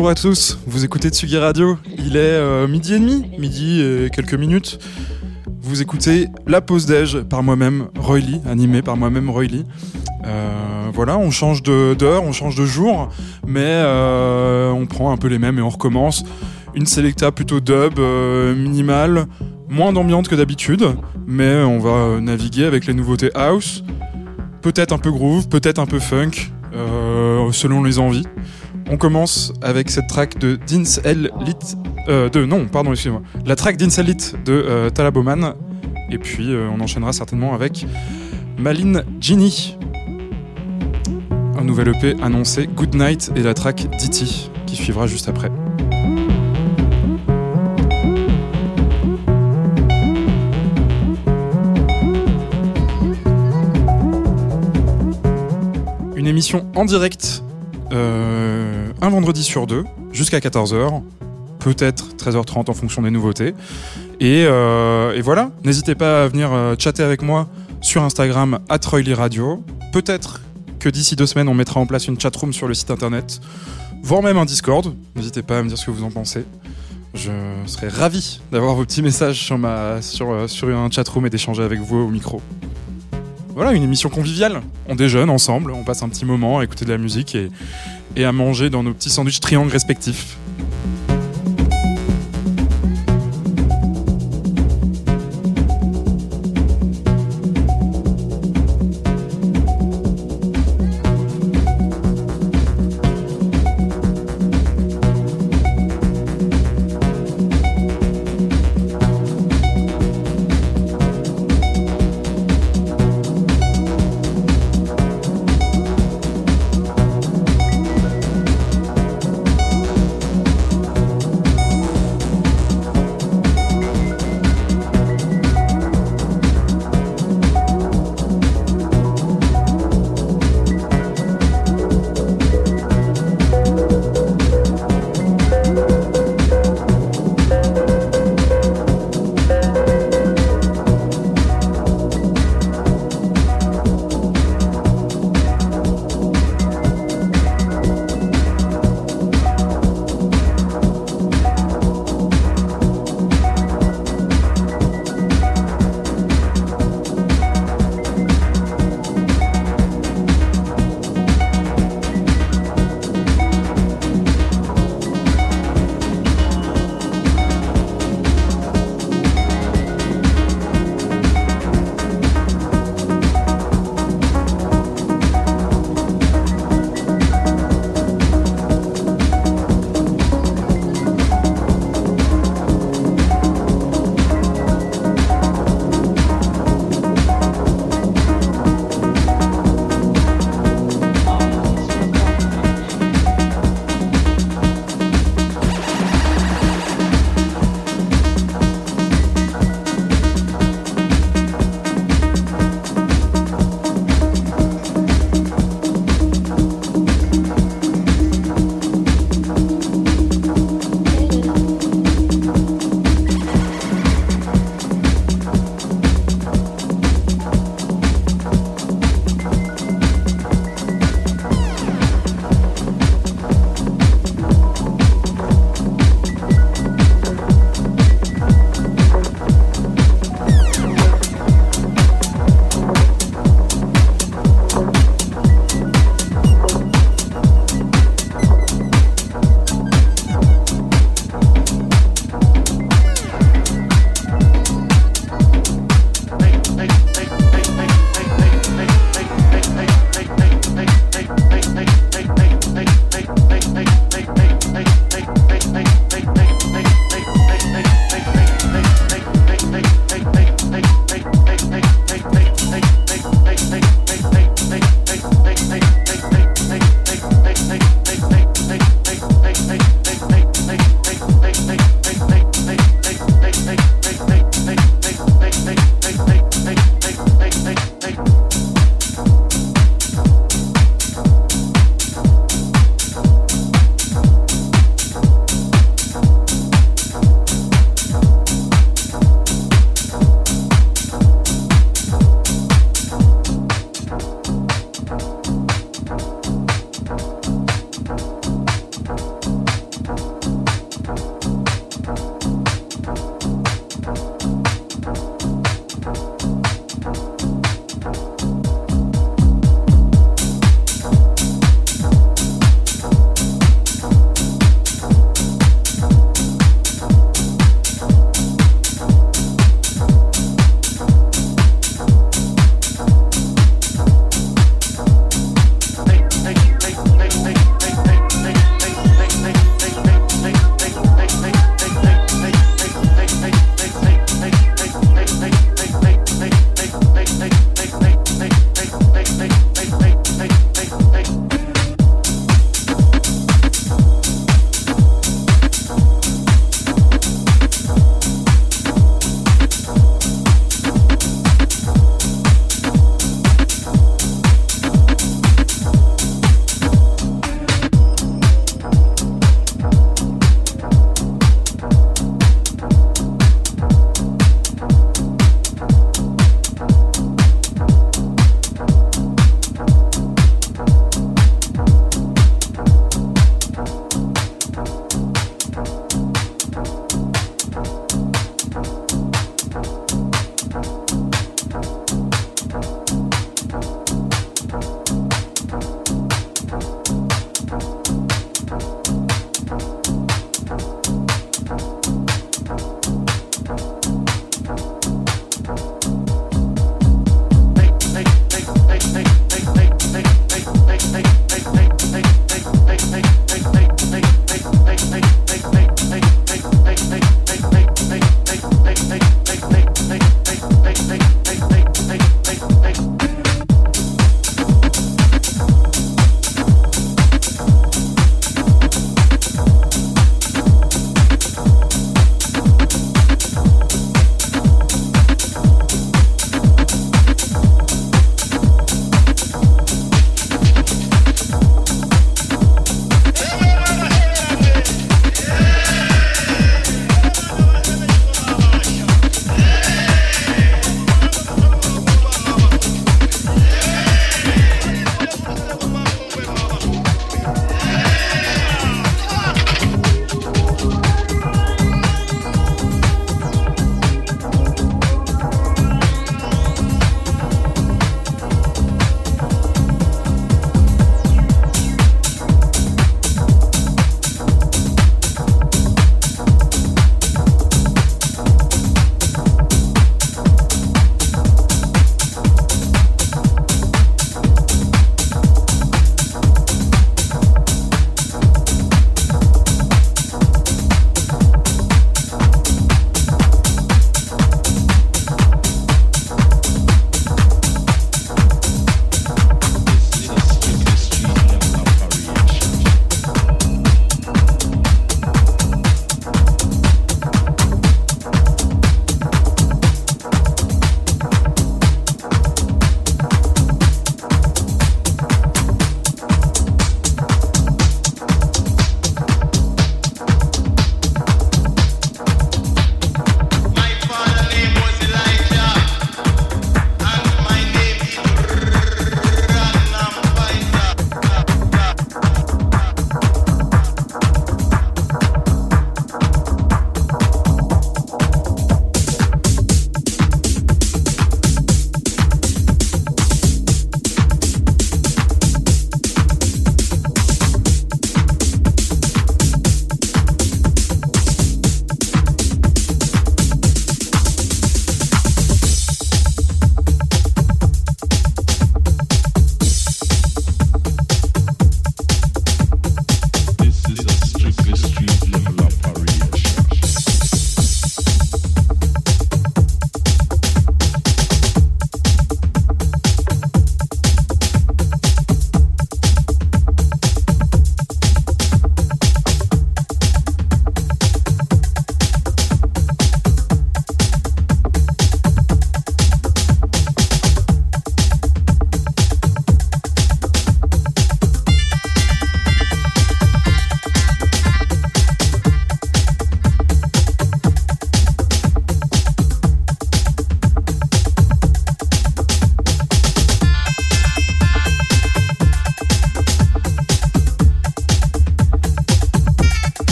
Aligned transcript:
Bonjour 0.00 0.12
à 0.12 0.14
tous, 0.14 0.58
vous 0.66 0.82
écoutez 0.82 1.10
Tsugi 1.10 1.36
Radio, 1.36 1.76
il 1.98 2.16
est 2.16 2.20
euh, 2.20 2.66
midi 2.66 2.94
et 2.94 2.98
demi, 2.98 3.26
midi 3.38 3.82
et 3.82 4.08
quelques 4.08 4.32
minutes. 4.32 4.78
Vous 5.60 5.82
écoutez 5.82 6.28
La 6.46 6.62
Pause 6.62 6.86
Déj 6.86 7.20
par 7.24 7.42
moi-même, 7.42 7.88
Roy 7.98 8.20
Lee, 8.20 8.40
animé 8.48 8.80
par 8.80 8.96
moi-même, 8.96 9.28
Roy. 9.28 9.44
Euh, 10.24 10.88
voilà, 10.94 11.18
on 11.18 11.30
change 11.30 11.62
d'heure, 11.62 12.24
on 12.24 12.32
change 12.32 12.56
de 12.56 12.64
jour, 12.64 13.10
mais 13.46 13.60
euh, 13.60 14.70
on 14.70 14.86
prend 14.86 15.12
un 15.12 15.18
peu 15.18 15.28
les 15.28 15.38
mêmes 15.38 15.58
et 15.58 15.62
on 15.62 15.68
recommence. 15.68 16.24
Une 16.74 16.86
selecta 16.86 17.30
plutôt 17.30 17.60
dub, 17.60 17.98
minimale, 18.56 19.26
moins 19.68 19.92
d'ambiance 19.92 20.28
que 20.28 20.34
d'habitude, 20.34 20.96
mais 21.26 21.56
on 21.56 21.78
va 21.78 22.22
naviguer 22.22 22.64
avec 22.64 22.86
les 22.86 22.94
nouveautés 22.94 23.32
house, 23.34 23.84
peut-être 24.62 24.94
un 24.94 24.98
peu 24.98 25.10
groove, 25.10 25.50
peut-être 25.50 25.78
un 25.78 25.84
peu 25.84 25.98
funk, 25.98 26.50
selon 27.52 27.82
les 27.84 27.98
envies. 27.98 28.24
On 28.92 28.96
commence 28.96 29.52
avec 29.62 29.88
cette 29.88 30.08
track 30.08 30.36
de 30.38 30.56
Dins 30.56 31.00
El 31.04 31.30
euh, 32.08 32.28
de, 32.28 32.44
non, 32.44 32.66
pardon, 32.66 32.90
excusez-moi. 32.90 33.22
La 33.46 33.54
track 33.54 33.76
Dins 33.76 33.88
El 33.98 34.06
de 34.06 34.16
euh, 34.48 34.90
Talaboman. 34.90 35.54
Et 36.10 36.18
puis 36.18 36.52
euh, 36.52 36.68
on 36.76 36.80
enchaînera 36.80 37.12
certainement 37.12 37.54
avec 37.54 37.86
Malin 38.58 39.04
Genie. 39.20 39.76
Un 41.56 41.62
nouvel 41.62 41.88
EP 41.88 42.16
annoncé 42.20 42.66
Good 42.66 42.96
Night 42.96 43.30
et 43.36 43.42
la 43.42 43.54
track 43.54 43.86
Ditty 43.96 44.50
qui 44.66 44.74
suivra 44.74 45.06
juste 45.06 45.28
après. 45.28 45.52
Une 56.16 56.26
émission 56.26 56.66
en 56.74 56.84
direct 56.84 57.44
un 57.92 59.08
vendredi 59.08 59.42
sur 59.42 59.66
deux, 59.66 59.84
jusqu'à 60.12 60.38
14h, 60.38 61.02
peut-être 61.60 62.16
13h30 62.16 62.70
en 62.70 62.74
fonction 62.74 63.02
des 63.02 63.10
nouveautés. 63.10 63.54
Et, 64.18 64.44
euh, 64.46 65.14
et 65.14 65.20
voilà, 65.20 65.50
n'hésitez 65.64 65.94
pas 65.94 66.24
à 66.24 66.28
venir 66.28 66.52
euh, 66.52 66.74
chatter 66.78 67.02
avec 67.02 67.22
moi 67.22 67.48
sur 67.80 68.02
Instagram, 68.02 68.58
Radio. 68.68 69.64
Peut-être 69.92 70.40
que 70.78 70.88
d'ici 70.88 71.14
deux 71.14 71.26
semaines, 71.26 71.48
on 71.48 71.54
mettra 71.54 71.78
en 71.78 71.86
place 71.86 72.08
une 72.08 72.18
chatroom 72.18 72.52
sur 72.52 72.66
le 72.66 72.74
site 72.74 72.90
internet, 72.90 73.40
voire 74.02 74.22
même 74.22 74.38
un 74.38 74.44
Discord. 74.44 74.94
N'hésitez 75.14 75.42
pas 75.42 75.58
à 75.58 75.62
me 75.62 75.68
dire 75.68 75.78
ce 75.78 75.86
que 75.86 75.90
vous 75.90 76.04
en 76.04 76.10
pensez. 76.10 76.44
Je 77.14 77.30
serais 77.66 77.88
ravi 77.88 78.40
d'avoir 78.52 78.74
vos 78.74 78.84
petits 78.84 79.02
messages 79.02 79.40
sur, 79.40 79.58
ma, 79.58 80.00
sur, 80.00 80.30
euh, 80.30 80.46
sur 80.46 80.68
un 80.68 80.90
chatroom 80.90 81.26
et 81.26 81.30
d'échanger 81.30 81.62
avec 81.62 81.80
vous 81.80 81.96
au 81.96 82.08
micro. 82.08 82.40
Voilà, 83.54 83.72
une 83.72 83.82
émission 83.82 84.08
conviviale. 84.08 84.62
On 84.88 84.94
déjeune 84.94 85.30
ensemble, 85.30 85.72
on 85.72 85.84
passe 85.84 86.02
un 86.02 86.08
petit 86.08 86.24
moment 86.24 86.60
à 86.60 86.64
écouter 86.64 86.84
de 86.84 86.90
la 86.90 86.98
musique 86.98 87.36
et, 88.16 88.24
à 88.24 88.32
manger 88.32 88.70
dans 88.70 88.82
nos 88.82 88.92
petits 88.92 89.10
sandwichs 89.10 89.40
triangles 89.40 89.72
respectifs. 89.72 90.36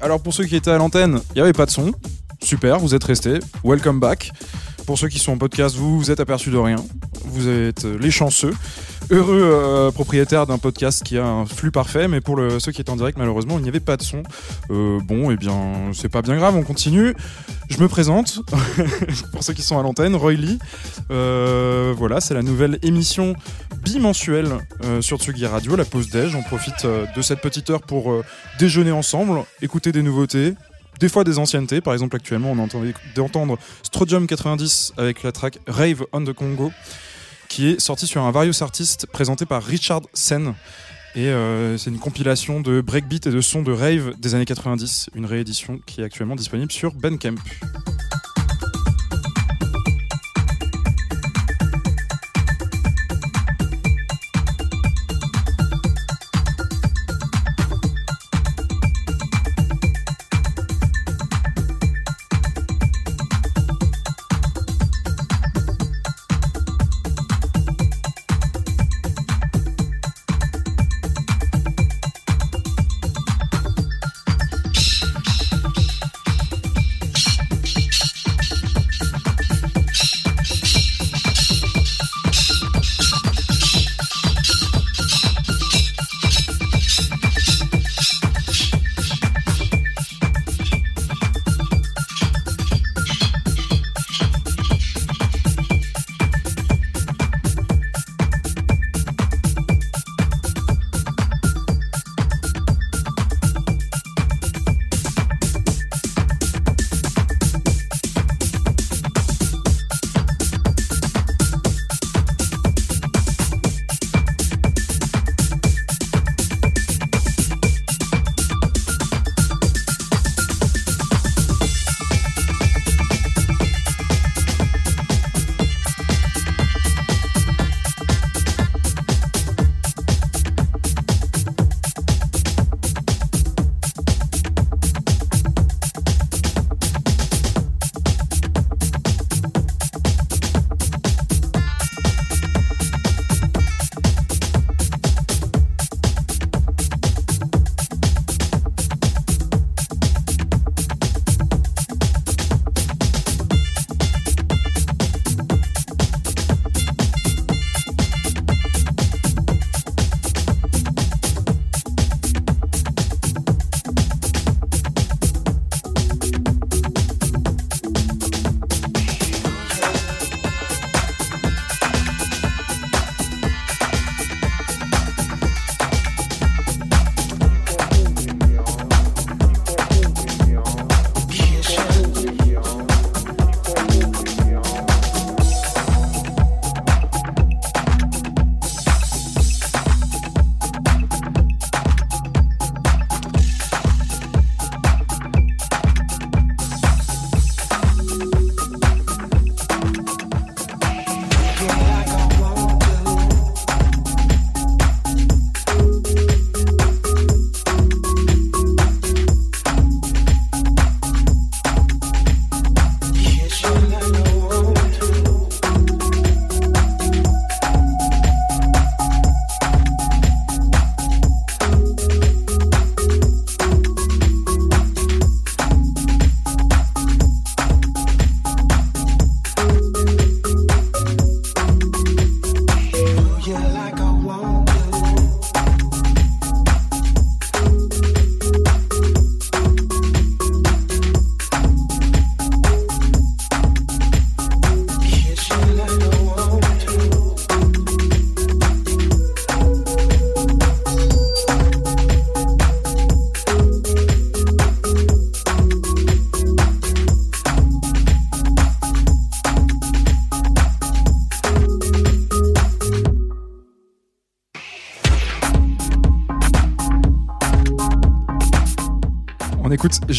Alors 0.00 0.22
pour 0.22 0.34
ceux 0.34 0.44
qui 0.44 0.56
étaient 0.56 0.70
à 0.70 0.78
l'antenne, 0.78 1.20
il 1.30 1.34
n'y 1.34 1.40
avait 1.40 1.52
pas 1.52 1.66
de 1.66 1.70
son. 1.70 1.92
Super, 2.42 2.78
vous 2.78 2.94
êtes 2.94 3.04
restés. 3.04 3.38
Welcome 3.64 4.00
back. 4.00 4.32
Pour 4.86 4.98
ceux 4.98 5.08
qui 5.08 5.18
sont 5.18 5.32
en 5.32 5.38
podcast, 5.38 5.76
vous 5.76 5.98
vous 5.98 6.10
êtes 6.10 6.20
aperçus 6.20 6.50
de 6.50 6.56
rien. 6.56 6.76
Vous 7.26 7.48
êtes 7.48 7.84
euh, 7.84 7.98
les 8.00 8.10
chanceux. 8.10 8.52
Heureux 9.10 9.42
euh, 9.42 9.90
propriétaire 9.90 10.46
d'un 10.46 10.58
podcast 10.58 11.02
qui 11.04 11.18
a 11.18 11.24
un 11.24 11.46
flux 11.46 11.70
parfait, 11.70 12.08
mais 12.08 12.20
pour 12.20 12.40
ceux 12.58 12.72
qui 12.72 12.80
étaient 12.80 12.90
en 12.90 12.96
direct, 12.96 13.18
malheureusement, 13.18 13.58
il 13.58 13.62
n'y 13.62 13.68
avait 13.68 13.80
pas 13.80 13.96
de 13.96 14.02
son. 14.02 14.22
Euh, 14.70 14.98
bon, 15.04 15.30
eh 15.30 15.36
bien, 15.36 15.90
c'est 15.92 16.08
pas 16.08 16.22
bien 16.22 16.36
grave, 16.36 16.56
on 16.56 16.62
continue. 16.62 17.14
Je 17.68 17.78
me 17.78 17.88
présente, 17.88 18.40
pour 19.32 19.42
ceux 19.42 19.52
qui 19.52 19.62
sont 19.62 19.78
à 19.78 19.82
l'antenne, 19.82 20.16
Roy 20.16 20.32
Lee. 20.32 20.58
Voilà, 21.08 22.20
c'est 22.20 22.34
la 22.34 22.42
nouvelle 22.42 22.78
émission 22.82 23.34
bimensuelle 23.82 24.58
sur 25.00 25.18
Tsugi 25.18 25.46
Radio, 25.46 25.76
la 25.76 25.84
pause 25.84 26.08
déj. 26.08 26.34
On 26.34 26.42
profite 26.42 26.86
de 26.86 27.22
cette 27.22 27.40
petite 27.40 27.70
heure 27.70 27.82
pour 27.82 28.22
déjeuner 28.60 28.92
ensemble, 28.92 29.42
écouter 29.62 29.90
des 29.90 30.02
nouveautés, 30.02 30.54
des 30.98 31.08
fois 31.08 31.24
des 31.24 31.38
anciennetés. 31.38 31.80
Par 31.80 31.94
exemple, 31.94 32.14
actuellement, 32.14 32.52
on 32.52 32.58
entend 32.58 32.82
d'entendre 33.14 33.58
Strodium 33.82 34.26
90 34.26 34.92
avec 34.98 35.22
la 35.22 35.32
track 35.32 35.58
Rave 35.66 36.04
on 36.12 36.22
the 36.22 36.34
Congo, 36.34 36.70
qui 37.48 37.68
est 37.68 37.80
sortie 37.80 38.06
sur 38.06 38.22
un 38.22 38.30
Various 38.30 38.62
Artist 38.62 39.06
présenté 39.06 39.46
par 39.46 39.62
Richard 39.62 40.02
Sen. 40.12 40.52
Et 41.16 41.28
euh, 41.28 41.78
c'est 41.78 41.88
une 41.88 41.98
compilation 41.98 42.60
de 42.60 42.82
breakbeat 42.82 43.26
et 43.26 43.30
de 43.30 43.40
sons 43.40 43.62
de 43.62 43.72
rave 43.72 44.14
des 44.18 44.34
années 44.34 44.44
90, 44.44 45.08
une 45.14 45.24
réédition 45.24 45.80
qui 45.86 46.02
est 46.02 46.04
actuellement 46.04 46.36
disponible 46.36 46.70
sur 46.70 46.92
Bandcamp. 46.92 47.36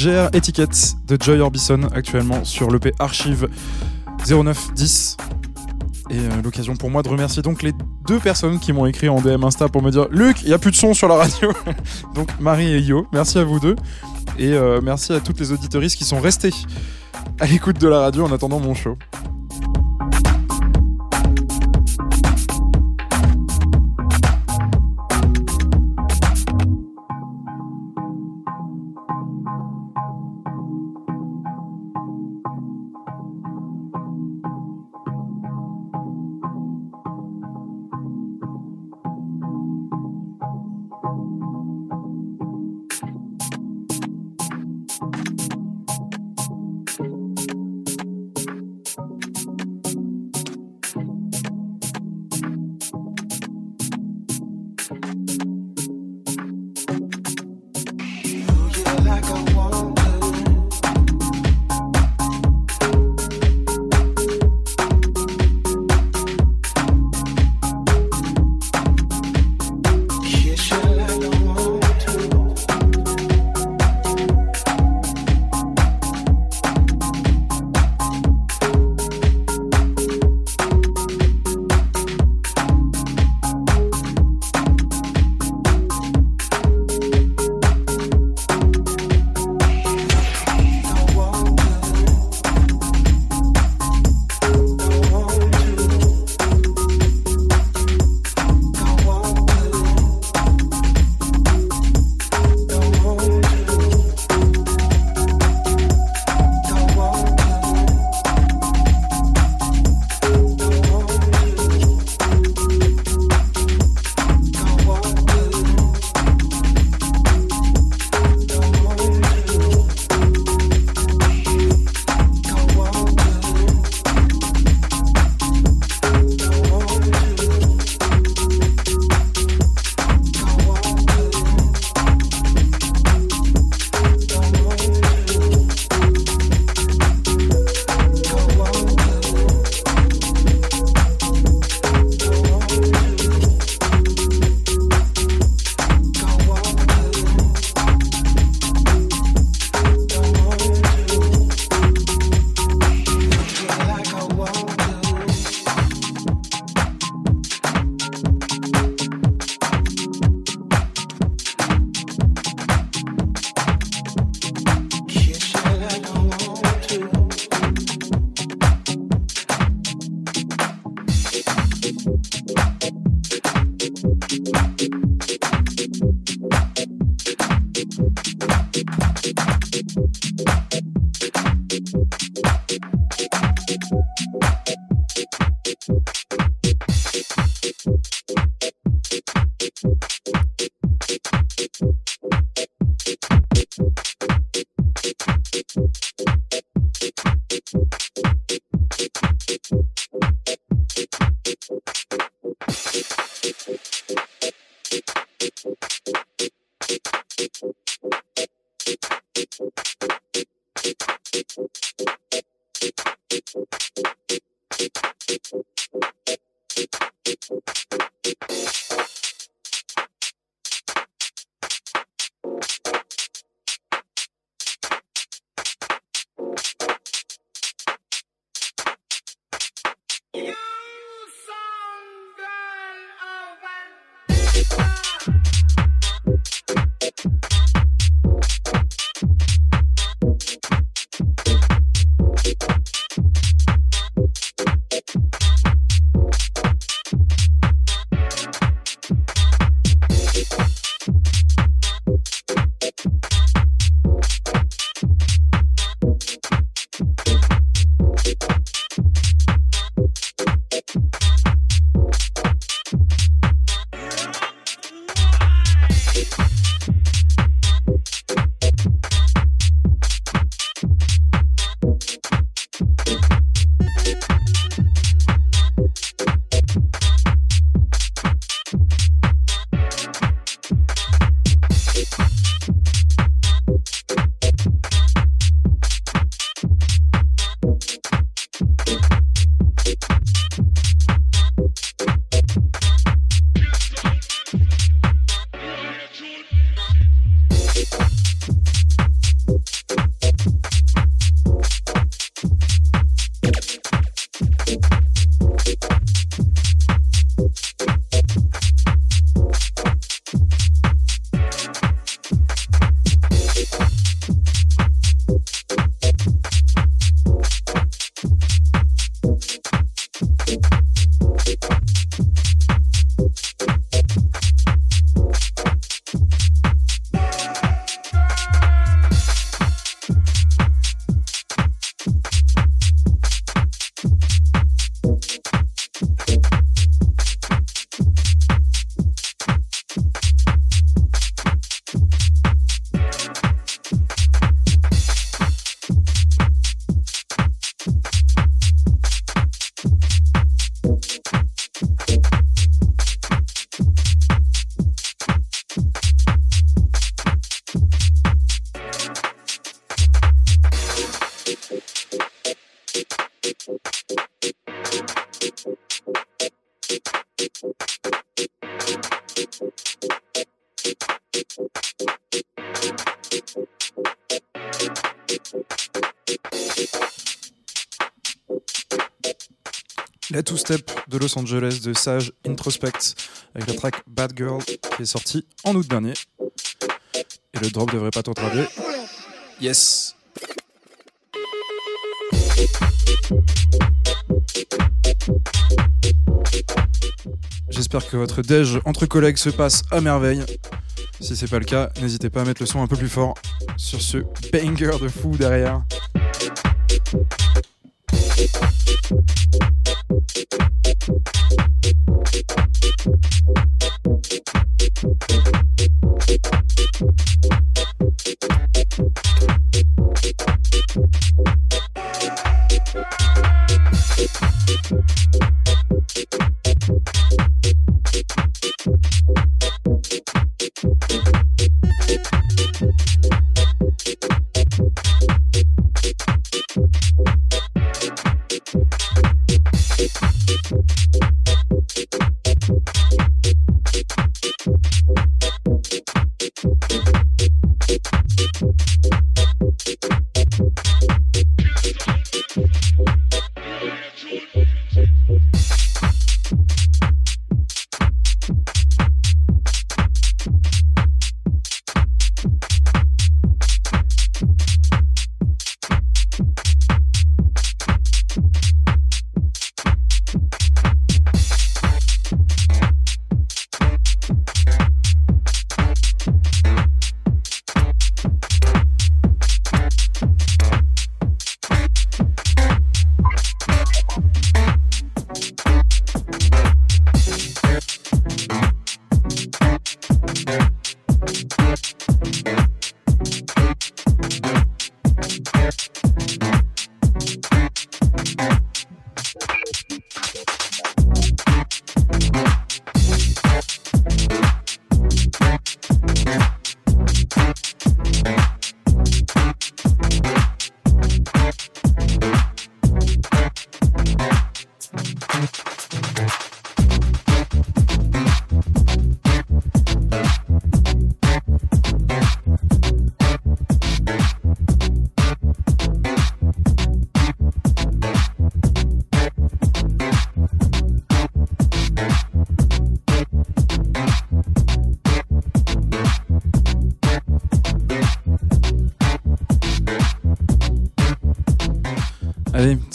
GR 0.01 0.35
Etiquette 0.35 0.95
de 1.05 1.15
Joy 1.21 1.39
Orbison 1.41 1.83
actuellement 1.93 2.43
sur 2.43 2.71
l'EP 2.71 2.91
Archive 2.97 3.47
0910. 4.27 5.17
Et 6.09 6.17
euh, 6.17 6.41
l'occasion 6.43 6.75
pour 6.75 6.89
moi 6.89 7.03
de 7.03 7.09
remercier 7.09 7.43
donc 7.43 7.61
les 7.61 7.71
deux 8.07 8.17
personnes 8.17 8.59
qui 8.59 8.73
m'ont 8.73 8.87
écrit 8.87 9.09
en 9.09 9.21
DM 9.21 9.43
Insta 9.43 9.69
pour 9.69 9.83
me 9.83 9.91
dire 9.91 10.07
Luc, 10.09 10.41
il 10.41 10.47
n'y 10.47 10.53
a 10.53 10.57
plus 10.57 10.71
de 10.71 10.75
son 10.75 10.95
sur 10.95 11.07
la 11.07 11.17
radio. 11.17 11.53
donc 12.15 12.29
Marie 12.39 12.73
et 12.73 12.79
Yo, 12.79 13.05
merci 13.13 13.37
à 13.37 13.43
vous 13.43 13.59
deux. 13.59 13.75
Et 14.39 14.53
euh, 14.53 14.81
merci 14.81 15.13
à 15.13 15.19
toutes 15.19 15.39
les 15.39 15.51
auditoristes 15.51 15.97
qui 15.97 16.05
sont 16.05 16.19
restées 16.19 16.53
à 17.39 17.45
l'écoute 17.45 17.79
de 17.79 17.87
la 17.87 17.99
radio 17.99 18.25
en 18.25 18.31
attendant 18.31 18.59
mon 18.59 18.73
show. 18.73 18.97
Angeles 381.37 381.81
de 381.83 381.93
Sage 381.93 382.33
Introspect 382.47 383.15
avec 383.55 383.67
la 383.67 383.75
track 383.75 383.95
Bad 384.07 384.33
Girl 384.35 384.63
qui 384.63 385.01
est 385.01 385.05
sortie 385.05 385.45
en 385.63 385.75
août 385.75 385.87
dernier. 385.87 386.13
Et 387.53 387.59
le 387.61 387.69
drop 387.69 387.91
devrait 387.91 388.11
pas 388.11 388.23
t'entraver. 388.23 388.65
Yes! 389.59 390.15
J'espère 397.69 398.07
que 398.09 398.17
votre 398.17 398.41
déj 398.41 398.79
entre 398.85 399.05
collègues 399.05 399.37
se 399.37 399.49
passe 399.49 399.83
à 399.91 400.01
merveille. 400.01 400.43
Si 401.19 401.35
c'est 401.35 401.49
pas 401.49 401.59
le 401.59 401.65
cas, 401.65 401.91
n'hésitez 402.01 402.29
pas 402.29 402.41
à 402.41 402.45
mettre 402.45 402.61
le 402.61 402.65
son 402.65 402.81
un 402.81 402.87
peu 402.87 402.95
plus 402.97 403.09
fort 403.09 403.35
sur 403.77 404.01
ce 404.01 404.17
banger 404.51 404.97
de 404.99 405.07
fou 405.07 405.31
derrière. 405.37 405.83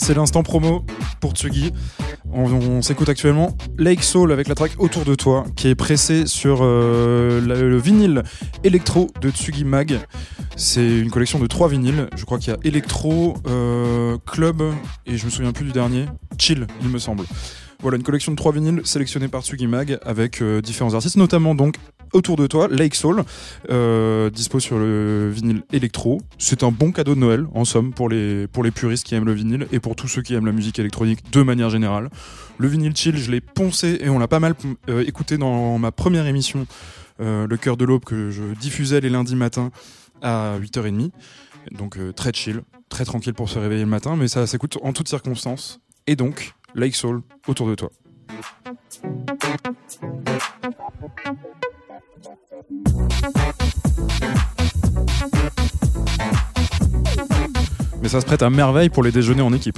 C'est 0.07 0.13
l'instant 0.13 0.41
promo 0.41 0.85
pour 1.19 1.33
Tsugi. 1.33 1.73
On, 2.31 2.81
s'écoute 2.81 3.09
actuellement 3.09 3.57
Lake 3.77 4.01
Soul 4.01 4.31
avec 4.31 4.47
la 4.47 4.55
track 4.55 4.71
Autour 4.77 5.03
de 5.03 5.15
toi 5.15 5.43
qui 5.57 5.67
est 5.67 5.75
pressée 5.75 6.25
sur 6.27 6.59
euh, 6.61 7.41
le 7.41 7.77
vinyle 7.77 8.23
électro 8.63 9.11
de 9.19 9.29
Tsugi 9.29 9.65
Mag. 9.65 9.99
C'est 10.55 10.99
une 10.99 11.11
collection 11.11 11.39
de 11.39 11.47
trois 11.47 11.67
vinyles. 11.67 12.07
Je 12.15 12.23
crois 12.23 12.39
qu'il 12.39 12.53
y 12.53 12.55
a 12.55 12.59
électro, 12.63 13.33
euh, 13.47 14.17
club 14.25 14.63
et 15.05 15.17
je 15.17 15.25
me 15.25 15.29
souviens 15.29 15.51
plus 15.51 15.65
du 15.65 15.73
dernier. 15.73 16.05
Chill, 16.37 16.67
il 16.81 16.87
me 16.87 16.99
semble. 16.99 17.25
Voilà, 17.81 17.97
une 17.97 18.03
collection 18.03 18.31
de 18.31 18.37
trois 18.37 18.53
vinyles 18.53 18.83
sélectionnés 18.85 19.27
par 19.27 19.41
Tsugi 19.41 19.67
Mag 19.67 19.99
avec 20.05 20.41
euh, 20.41 20.61
différents 20.61 20.93
artistes, 20.93 21.17
notamment 21.17 21.53
donc 21.53 21.75
Autour 22.17 22.35
de 22.35 22.47
toi, 22.47 22.67
Lake 22.67 22.95
Soul, 22.95 23.23
euh, 23.69 24.31
dispo 24.31 24.59
sur 24.59 24.79
le 24.79 25.29
vinyle 25.29 25.61
électro. 25.71 26.19
C'est 26.39 26.63
un 26.63 26.71
bon 26.71 26.91
cadeau 26.91 27.13
de 27.13 27.19
Noël, 27.19 27.45
en 27.53 27.63
somme, 27.63 27.93
pour 27.93 28.09
les, 28.09 28.47
pour 28.47 28.63
les 28.63 28.71
puristes 28.71 29.05
qui 29.05 29.13
aiment 29.13 29.27
le 29.27 29.33
vinyle 29.33 29.67
et 29.71 29.79
pour 29.79 29.95
tous 29.95 30.07
ceux 30.07 30.23
qui 30.23 30.33
aiment 30.33 30.47
la 30.47 30.51
musique 30.51 30.79
électronique 30.79 31.31
de 31.31 31.43
manière 31.43 31.69
générale. 31.69 32.09
Le 32.57 32.67
vinyle 32.67 32.97
chill, 32.97 33.17
je 33.17 33.29
l'ai 33.29 33.39
poncé 33.39 33.99
et 34.01 34.09
on 34.09 34.17
l'a 34.17 34.27
pas 34.27 34.39
mal 34.39 34.55
euh, 34.89 35.03
écouté 35.05 35.37
dans 35.37 35.77
ma 35.77 35.91
première 35.91 36.25
émission, 36.25 36.65
euh, 37.21 37.45
Le 37.45 37.55
cœur 37.55 37.77
de 37.77 37.85
l'aube, 37.85 38.03
que 38.03 38.31
je 38.31 38.41
diffusais 38.59 38.99
les 38.99 39.09
lundis 39.09 39.35
matins 39.35 39.69
à 40.23 40.57
8h30. 40.59 41.11
Donc 41.73 41.99
très 42.15 42.33
chill, 42.33 42.63
très 42.89 43.05
tranquille 43.05 43.35
pour 43.35 43.47
se 43.47 43.59
réveiller 43.59 43.83
le 43.83 43.89
matin, 43.91 44.15
mais 44.15 44.27
ça 44.27 44.47
s'écoute 44.47 44.79
en 44.81 44.91
toutes 44.91 45.07
circonstances. 45.07 45.81
Et 46.07 46.15
donc, 46.15 46.55
Lake 46.73 46.95
Soul, 46.95 47.21
autour 47.47 47.69
de 47.69 47.75
toi. 47.75 47.91
Mais 58.01 58.09
ça 58.09 58.21
se 58.21 58.25
prête 58.25 58.41
à 58.41 58.49
merveille 58.49 58.89
pour 58.89 59.03
les 59.03 59.11
déjeuners 59.11 59.41
en 59.41 59.53
équipe. 59.53 59.77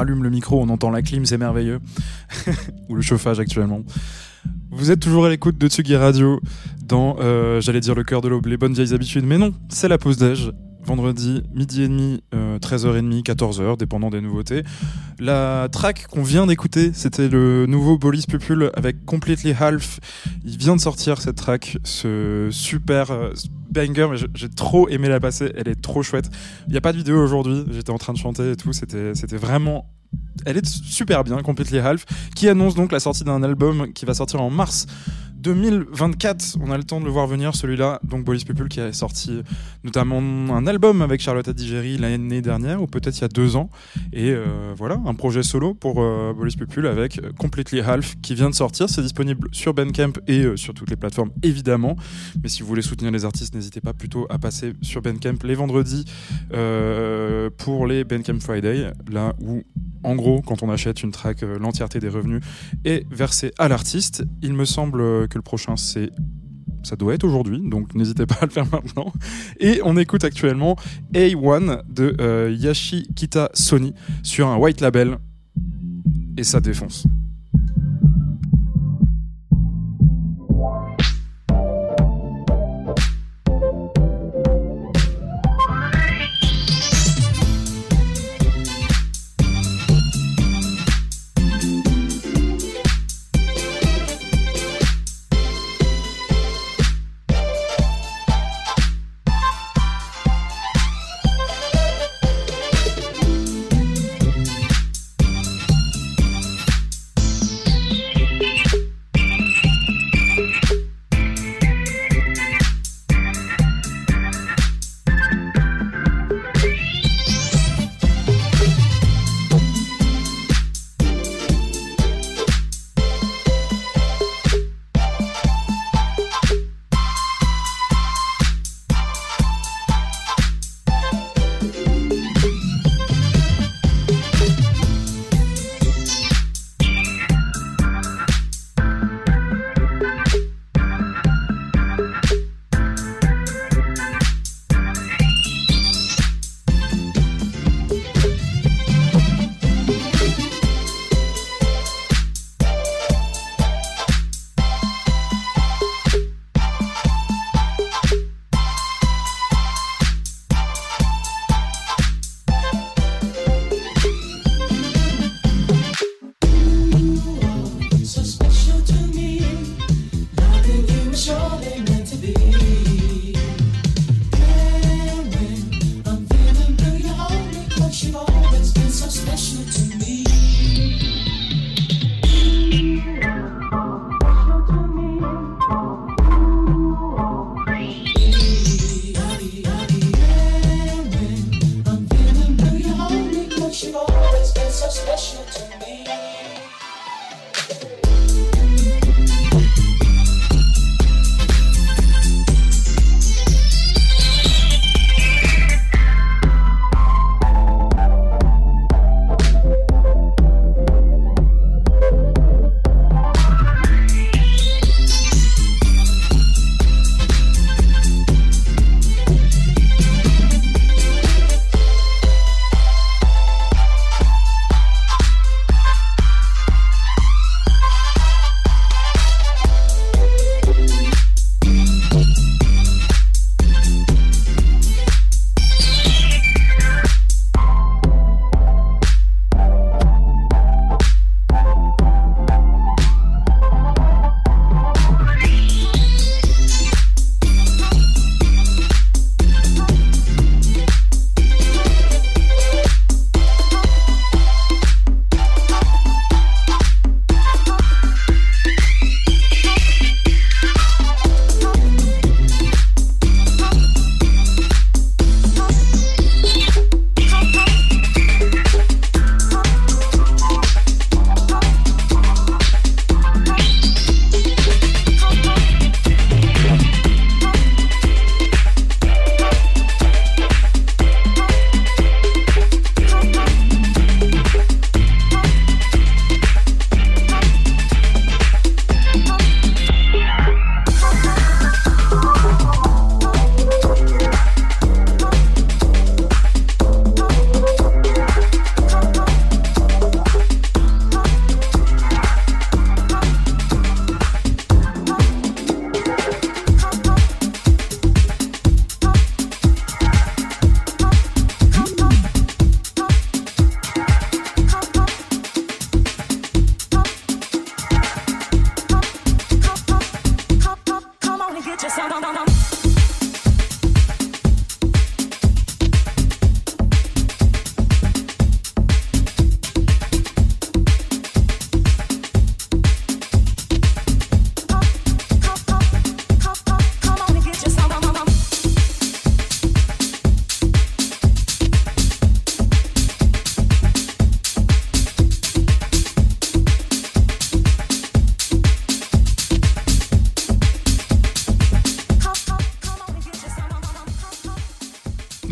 Rallume 0.00 0.22
le 0.22 0.30
micro, 0.30 0.60
on 0.62 0.68
entend 0.70 0.90
la 0.90 1.02
clim, 1.02 1.26
c'est 1.26 1.36
merveilleux. 1.36 1.80
Ou 2.88 2.94
le 2.94 3.02
chauffage 3.02 3.38
actuellement. 3.38 3.82
Vous 4.70 4.90
êtes 4.90 5.00
toujours 5.00 5.26
à 5.26 5.28
l'écoute 5.28 5.58
de 5.58 5.68
Tsugi 5.68 5.94
Radio 5.94 6.40
dans, 6.86 7.16
euh, 7.20 7.60
j'allais 7.60 7.80
dire 7.80 7.94
le 7.94 8.02
cœur 8.02 8.22
de 8.22 8.28
l'aube, 8.28 8.46
les 8.46 8.56
bonnes 8.56 8.72
vieilles 8.72 8.94
habitudes, 8.94 9.26
mais 9.26 9.36
non, 9.36 9.52
c'est 9.68 9.88
la 9.88 9.98
pause 9.98 10.16
déj. 10.16 10.52
Vendredi, 10.82 11.42
midi 11.54 11.82
et 11.82 11.88
demi, 11.88 12.22
13h30, 12.60 13.22
14h, 13.22 13.76
dépendant 13.76 14.10
des 14.10 14.20
nouveautés. 14.20 14.62
La 15.18 15.68
track 15.70 16.06
qu'on 16.06 16.22
vient 16.22 16.46
d'écouter, 16.46 16.92
c'était 16.94 17.28
le 17.28 17.66
nouveau 17.66 17.98
Bolis 17.98 18.24
Pupul 18.28 18.70
avec 18.74 19.04
Completely 19.04 19.52
Half. 19.58 20.00
Il 20.44 20.56
vient 20.56 20.76
de 20.76 20.80
sortir 20.80 21.20
cette 21.20 21.36
track, 21.36 21.78
ce 21.84 22.48
super 22.50 23.10
euh, 23.10 23.32
banger, 23.70 24.08
mais 24.10 24.16
j'ai 24.34 24.48
trop 24.48 24.88
aimé 24.88 25.08
la 25.08 25.20
passer, 25.20 25.52
elle 25.56 25.68
est 25.68 25.80
trop 25.80 26.02
chouette. 26.02 26.30
Il 26.66 26.72
n'y 26.72 26.78
a 26.78 26.80
pas 26.80 26.92
de 26.92 26.98
vidéo 26.98 27.22
aujourd'hui, 27.22 27.64
j'étais 27.70 27.90
en 27.90 27.98
train 27.98 28.12
de 28.12 28.18
chanter 28.18 28.52
et 28.52 28.56
tout, 28.56 28.72
c'était 28.72 29.14
c'était 29.14 29.36
vraiment 29.36 29.90
elle 30.46 30.56
est 30.56 30.66
super 30.66 31.24
bien, 31.24 31.40
Completely 31.42 31.78
Half, 31.78 32.06
qui 32.34 32.48
annonce 32.48 32.74
donc 32.74 32.92
la 32.92 33.00
sortie 33.00 33.24
d'un 33.24 33.42
album 33.42 33.92
qui 33.92 34.04
va 34.04 34.14
sortir 34.14 34.40
en 34.40 34.50
mars 34.50 34.86
2024. 35.40 36.58
On 36.60 36.70
a 36.70 36.76
le 36.76 36.84
temps 36.84 37.00
de 37.00 37.04
le 37.04 37.10
voir 37.10 37.26
venir, 37.26 37.54
celui-là. 37.54 38.00
Donc, 38.04 38.24
Bolis 38.24 38.44
People 38.44 38.68
qui 38.68 38.80
a 38.80 38.92
sorti 38.92 39.42
notamment 39.84 40.18
un 40.54 40.66
album 40.66 41.02
avec 41.02 41.20
Charlotte 41.20 41.48
Adigéry 41.48 41.96
l'année 41.98 42.42
dernière, 42.42 42.82
ou 42.82 42.86
peut-être 42.86 43.16
il 43.18 43.22
y 43.22 43.24
a 43.24 43.28
deux 43.28 43.56
ans. 43.56 43.70
Et 44.12 44.30
euh, 44.30 44.72
voilà, 44.76 45.00
un 45.06 45.14
projet 45.14 45.42
solo 45.42 45.74
pour 45.74 46.00
euh, 46.00 46.32
Bolis 46.32 46.56
People 46.56 46.86
avec 46.86 47.20
Completely 47.36 47.80
Half 47.80 48.16
qui 48.22 48.34
vient 48.34 48.50
de 48.50 48.54
sortir. 48.54 48.88
C'est 48.88 49.02
disponible 49.02 49.48
sur 49.52 49.74
Bandcamp 49.74 50.12
et 50.26 50.44
euh, 50.44 50.56
sur 50.56 50.74
toutes 50.74 50.90
les 50.90 50.96
plateformes, 50.96 51.30
évidemment. 51.42 51.96
Mais 52.42 52.48
si 52.48 52.62
vous 52.62 52.68
voulez 52.68 52.82
soutenir 52.82 53.10
les 53.10 53.24
artistes, 53.24 53.54
n'hésitez 53.54 53.80
pas 53.80 53.92
plutôt 53.92 54.26
à 54.30 54.38
passer 54.38 54.74
sur 54.82 55.02
Bandcamp 55.02 55.36
les 55.44 55.54
vendredis 55.54 56.04
euh, 56.52 57.50
pour 57.58 57.86
les 57.86 58.04
Bandcamp 58.04 58.40
Friday, 58.40 58.92
là 59.10 59.34
où 59.40 59.62
en 60.02 60.14
gros, 60.14 60.40
quand 60.40 60.62
on 60.62 60.70
achète 60.70 61.02
une 61.02 61.10
track, 61.10 61.42
l'entièreté 61.42 62.00
des 62.00 62.08
revenus 62.08 62.42
est 62.86 63.06
versée 63.12 63.52
à 63.58 63.68
l'artiste. 63.68 64.24
Il 64.40 64.54
me 64.54 64.64
semble 64.64 65.28
que 65.30 65.38
le 65.38 65.42
prochain, 65.42 65.76
c'est 65.76 66.10
ça 66.82 66.96
doit 66.96 67.14
être 67.14 67.24
aujourd'hui, 67.24 67.60
donc 67.62 67.94
n'hésitez 67.94 68.26
pas 68.26 68.36
à 68.40 68.46
le 68.46 68.50
faire 68.50 68.66
maintenant. 68.72 69.12
Et 69.58 69.80
on 69.84 69.96
écoute 69.96 70.24
actuellement 70.24 70.76
A1 71.12 71.82
de 71.88 72.16
euh, 72.20 72.56
Yashikita 72.58 73.50
Sony 73.54 73.94
sur 74.22 74.48
un 74.48 74.56
white 74.56 74.80
label. 74.80 75.18
Et 76.36 76.44
ça 76.44 76.60
défonce. 76.60 77.06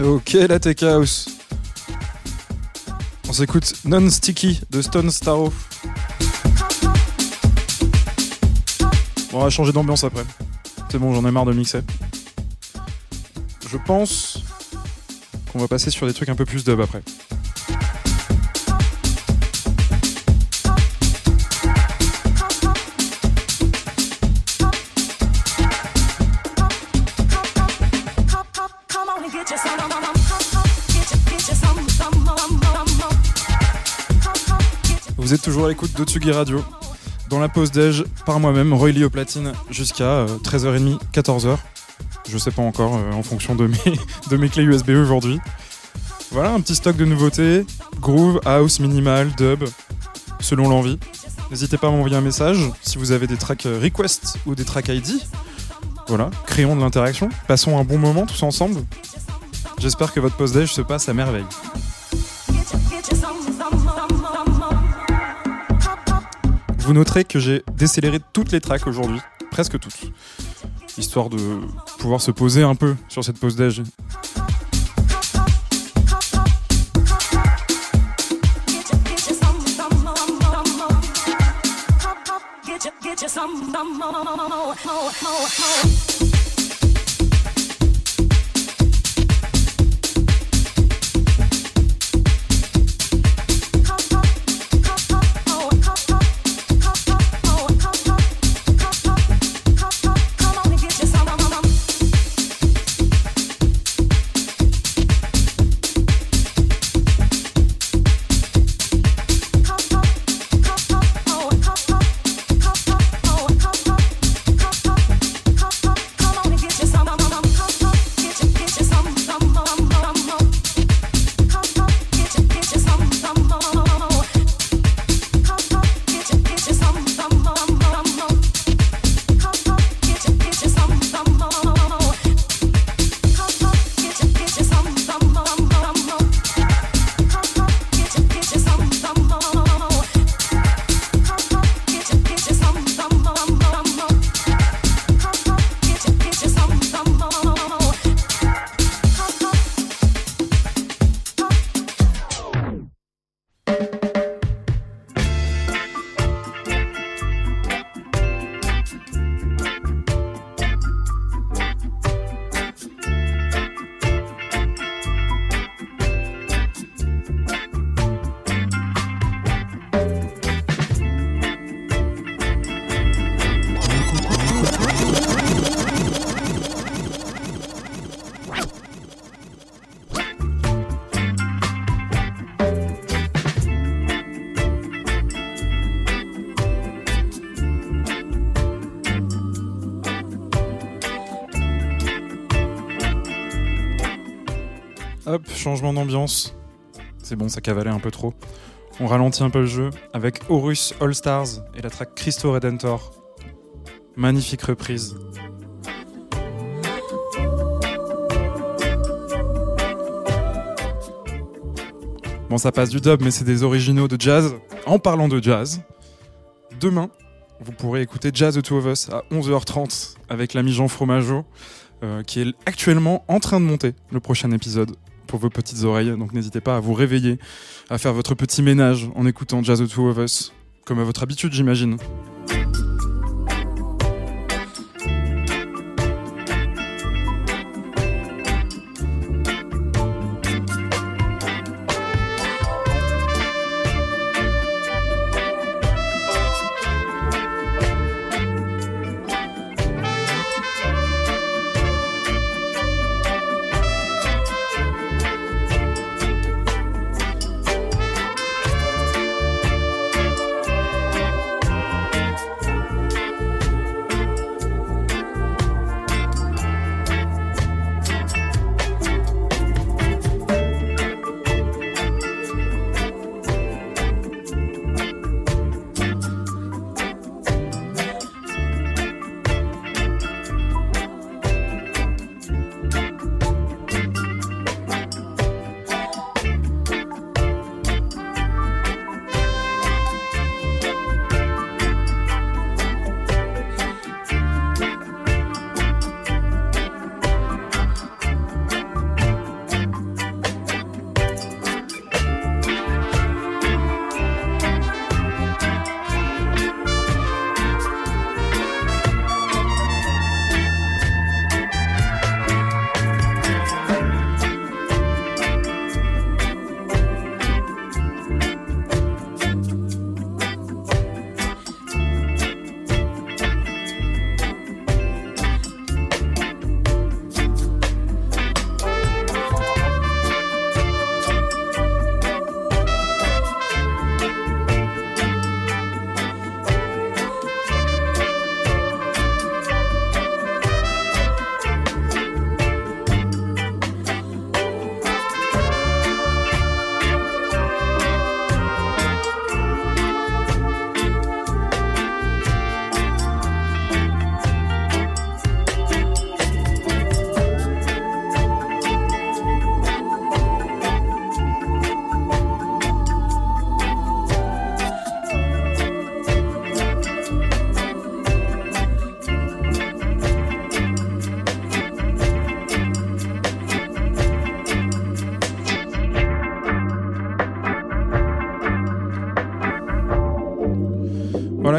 Ok, 0.00 0.34
la 0.48 0.60
Tech 0.60 0.80
House. 0.84 1.28
On 3.28 3.32
s'écoute 3.32 3.74
Non-Sticky 3.84 4.60
de 4.70 4.80
Stone 4.80 5.10
Starro. 5.10 5.52
On 9.32 9.40
va 9.40 9.50
changer 9.50 9.72
d'ambiance 9.72 10.04
après. 10.04 10.22
C'est 10.88 10.98
bon, 10.98 11.12
j'en 11.14 11.28
ai 11.28 11.32
marre 11.32 11.46
de 11.46 11.52
mixer. 11.52 11.80
Je 13.68 13.76
pense 13.76 14.44
qu'on 15.52 15.58
va 15.58 15.66
passer 15.66 15.90
sur 15.90 16.06
des 16.06 16.14
trucs 16.14 16.28
un 16.28 16.36
peu 16.36 16.44
plus 16.44 16.62
dub 16.62 16.80
après. 16.80 17.02
Vous 35.28 35.34
êtes 35.34 35.42
toujours 35.42 35.66
à 35.66 35.68
l'écoute 35.68 35.94
de 35.94 36.04
Tsugi 36.04 36.32
Radio. 36.32 36.64
Dans 37.28 37.38
la 37.38 37.50
pause 37.50 37.70
déj, 37.70 38.02
par 38.24 38.40
moi-même, 38.40 38.72
Roy 38.72 38.92
Lee 38.92 39.04
au 39.04 39.10
platine, 39.10 39.52
jusqu'à 39.68 40.04
euh, 40.04 40.38
13h30, 40.38 40.98
14h. 41.12 41.58
Je 42.30 42.38
sais 42.38 42.50
pas 42.50 42.62
encore, 42.62 42.96
euh, 42.96 43.12
en 43.12 43.22
fonction 43.22 43.54
de 43.54 43.66
mes, 43.66 43.76
de 44.30 44.36
mes 44.38 44.48
clés 44.48 44.62
USB 44.62 44.88
aujourd'hui. 44.92 45.38
Voilà, 46.30 46.52
un 46.52 46.62
petit 46.62 46.74
stock 46.74 46.96
de 46.96 47.04
nouveautés. 47.04 47.66
Groove, 48.00 48.40
house, 48.46 48.80
minimal, 48.80 49.30
dub, 49.36 49.64
selon 50.40 50.66
l'envie. 50.66 50.98
N'hésitez 51.50 51.76
pas 51.76 51.88
à 51.88 51.90
m'envoyer 51.90 52.16
un 52.16 52.22
message 52.22 52.60
si 52.80 52.96
vous 52.96 53.12
avez 53.12 53.26
des 53.26 53.36
tracks 53.36 53.66
euh, 53.66 53.78
request 53.82 54.38
ou 54.46 54.54
des 54.54 54.64
tracks 54.64 54.88
ID. 54.88 55.20
Voilà, 56.06 56.30
créons 56.46 56.74
de 56.74 56.80
l'interaction. 56.80 57.28
Passons 57.46 57.76
un 57.76 57.84
bon 57.84 57.98
moment 57.98 58.24
tous 58.24 58.42
ensemble. 58.44 58.80
J'espère 59.78 60.14
que 60.14 60.20
votre 60.20 60.36
pause 60.36 60.52
déj 60.52 60.72
se 60.72 60.80
passe 60.80 61.06
à 61.10 61.12
merveille. 61.12 61.44
Vous 66.88 66.94
noterez 66.94 67.24
que 67.24 67.38
j'ai 67.38 67.62
décéléré 67.76 68.18
toutes 68.32 68.50
les 68.50 68.62
tracks 68.62 68.86
aujourd'hui, 68.86 69.20
presque 69.50 69.78
toutes, 69.78 70.10
histoire 70.96 71.28
de 71.28 71.36
pouvoir 71.98 72.22
se 72.22 72.30
poser 72.30 72.62
un 72.62 72.74
peu 72.74 72.96
sur 73.10 73.22
cette 73.22 73.38
pause 73.38 73.58
more. 85.28 86.07
Changement 195.68 195.92
d'ambiance. 195.92 196.54
C'est 197.22 197.36
bon, 197.36 197.50
ça 197.50 197.60
cavalait 197.60 197.90
un 197.90 197.98
peu 197.98 198.10
trop. 198.10 198.32
On 199.00 199.06
ralentit 199.06 199.42
un 199.42 199.50
peu 199.50 199.60
le 199.60 199.66
jeu 199.66 199.90
avec 200.14 200.40
Horus 200.48 200.94
All 200.98 201.14
Stars 201.14 201.62
et 201.76 201.82
la 201.82 201.90
track 201.90 202.14
Christo 202.14 202.50
Redentor. 202.52 203.10
Magnifique 204.16 204.62
reprise. 204.62 205.14
Bon, 212.48 212.56
ça 212.56 212.72
passe 212.72 212.88
du 212.88 213.02
dub, 213.02 213.20
mais 213.20 213.30
c'est 213.30 213.44
des 213.44 213.62
originaux 213.62 214.08
de 214.08 214.18
jazz. 214.18 214.54
En 214.86 214.98
parlant 214.98 215.28
de 215.28 215.38
jazz, 215.42 215.82
demain, 216.80 217.10
vous 217.60 217.72
pourrez 217.72 218.00
écouter 218.00 218.30
Jazz 218.32 218.56
The 218.56 218.62
Two 218.62 218.78
of 218.78 218.86
Us 218.86 219.10
à 219.10 219.22
11h30 219.30 220.14
avec 220.30 220.54
l'ami 220.54 220.72
Jean 220.72 220.88
Fromageau, 220.88 221.44
euh, 222.02 222.22
qui 222.22 222.40
est 222.40 222.54
actuellement 222.64 223.22
en 223.28 223.38
train 223.38 223.60
de 223.60 223.66
monter 223.66 223.92
le 224.10 224.20
prochain 224.20 224.50
épisode 224.52 224.96
pour 225.28 225.38
vos 225.38 225.50
petites 225.50 225.84
oreilles. 225.84 226.16
Donc 226.18 226.32
n'hésitez 226.32 226.60
pas 226.60 226.76
à 226.76 226.80
vous 226.80 226.94
réveiller, 226.94 227.38
à 227.88 227.98
faire 227.98 228.12
votre 228.12 228.34
petit 228.34 228.62
ménage 228.62 229.08
en 229.14 229.26
écoutant 229.26 229.62
Jazz 229.62 229.80
The 229.80 229.88
Two 229.88 230.08
of 230.08 230.18
Us, 230.18 230.52
comme 230.84 230.98
à 230.98 231.04
votre 231.04 231.22
habitude, 231.22 231.52
j'imagine. 231.52 231.98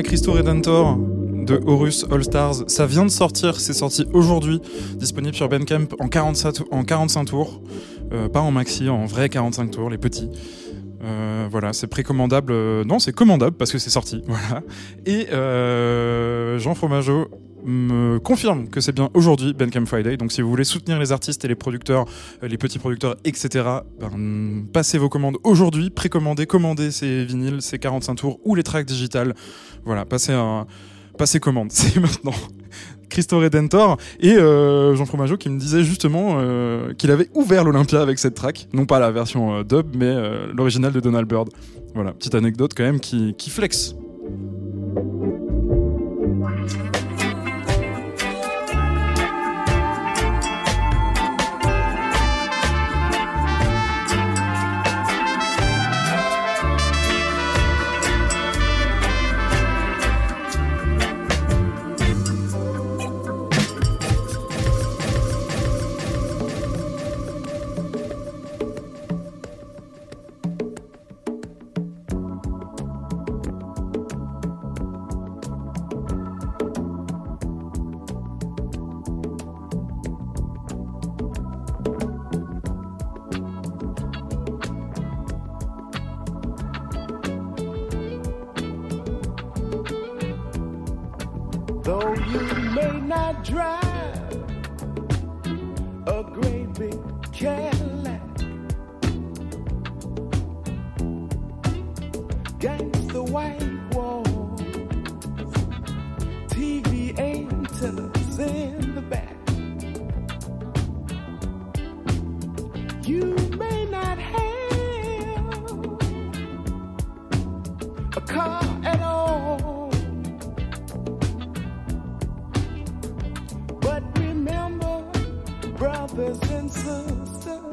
Christo 0.10 0.32
Redentor 0.32 0.98
de 0.98 1.62
Horus 1.68 2.04
All 2.10 2.24
Stars. 2.24 2.64
Ça 2.66 2.88
vient 2.88 3.06
de 3.06 3.12
sortir, 3.12 3.60
c'est 3.60 3.74
sorti 3.74 4.08
aujourd'hui, 4.12 4.60
disponible 4.96 5.36
sur 5.36 5.48
Bandcamp 5.48 5.86
en 6.00 6.08
45, 6.08 6.62
en 6.72 6.84
45 6.84 7.26
tours. 7.26 7.62
Euh, 8.12 8.28
pas 8.28 8.40
en 8.40 8.50
maxi, 8.50 8.90
en 8.90 9.06
vrai 9.06 9.30
45 9.30 9.70
tours, 9.70 9.88
les 9.92 10.00
petits. 10.00 10.28
Euh, 11.04 11.48
voilà, 11.52 11.74
c'est 11.74 11.86
précommandable. 11.86 12.52
euh, 12.52 12.84
non, 12.84 12.98
c'est 12.98 13.12
commandable 13.12 13.56
parce 13.56 13.72
que 13.72 13.78
c'est 13.78 13.92
sorti. 13.92 14.24
Voilà. 14.28 14.64
Et 15.06 15.28
Jean 16.60 16.74
Fromageau 16.74 17.28
me 17.64 18.20
confirme 18.20 18.68
que 18.68 18.82
c'est 18.82 18.92
bien 18.92 19.10
aujourd'hui 19.14 19.54
Bandcamp 19.54 19.86
Friday. 19.86 20.18
Donc 20.18 20.32
si 20.32 20.42
vous 20.42 20.50
voulez 20.50 20.64
soutenir 20.64 21.00
les 21.00 21.12
artistes 21.12 21.44
et 21.46 21.48
les 21.48 21.56
producteurs, 21.56 22.06
euh, 22.44 22.48
les 22.48 22.58
petits 22.58 22.80
producteurs, 22.80 23.16
etc., 23.24 23.66
ben, 24.00 24.66
passez 24.72 24.98
vos 24.98 25.10
commandes 25.10 25.38
aujourd'hui, 25.44 25.90
précommandez, 25.90 26.46
commandez 26.46 26.92
ces 26.92 27.26
vinyles, 27.26 27.62
ces 27.62 27.80
45 27.80 28.16
tours 28.16 28.40
ou 28.46 28.56
les 28.56 28.64
tracks 28.64 28.86
digitales. 28.86 29.36
Voilà, 29.86 30.06
passez 30.06 30.38
passez 31.18 31.40
commande, 31.40 31.72
c'est 31.72 32.00
maintenant. 32.00 32.34
Christo 33.10 33.40
Redentor 33.40 33.98
et 34.20 34.34
euh, 34.34 34.96
Jean 34.96 35.06
Fromageau 35.06 35.36
qui 35.36 35.50
me 35.50 35.60
disait 35.60 35.84
justement 35.84 36.38
euh, 36.38 36.94
qu'il 36.94 37.10
avait 37.10 37.28
ouvert 37.34 37.64
l'Olympia 37.64 38.02
avec 38.02 38.20
cette 38.20 38.36
track, 38.36 38.68
non 38.72 38.86
pas 38.86 39.00
la 39.00 39.10
version 39.12 39.64
dub, 39.64 39.96
mais 39.96 40.16
l'original 40.54 40.92
de 40.92 41.00
Donald 41.00 41.28
Byrd. 41.28 41.50
Voilà, 41.96 42.14
petite 42.14 42.36
anecdote 42.36 42.74
quand 42.78 42.84
même 42.84 43.00
qui, 43.00 43.34
qui 43.34 43.50
flex. 43.50 43.96
Brothers 126.20 126.52
and 126.52 126.72
sisters, 126.72 127.69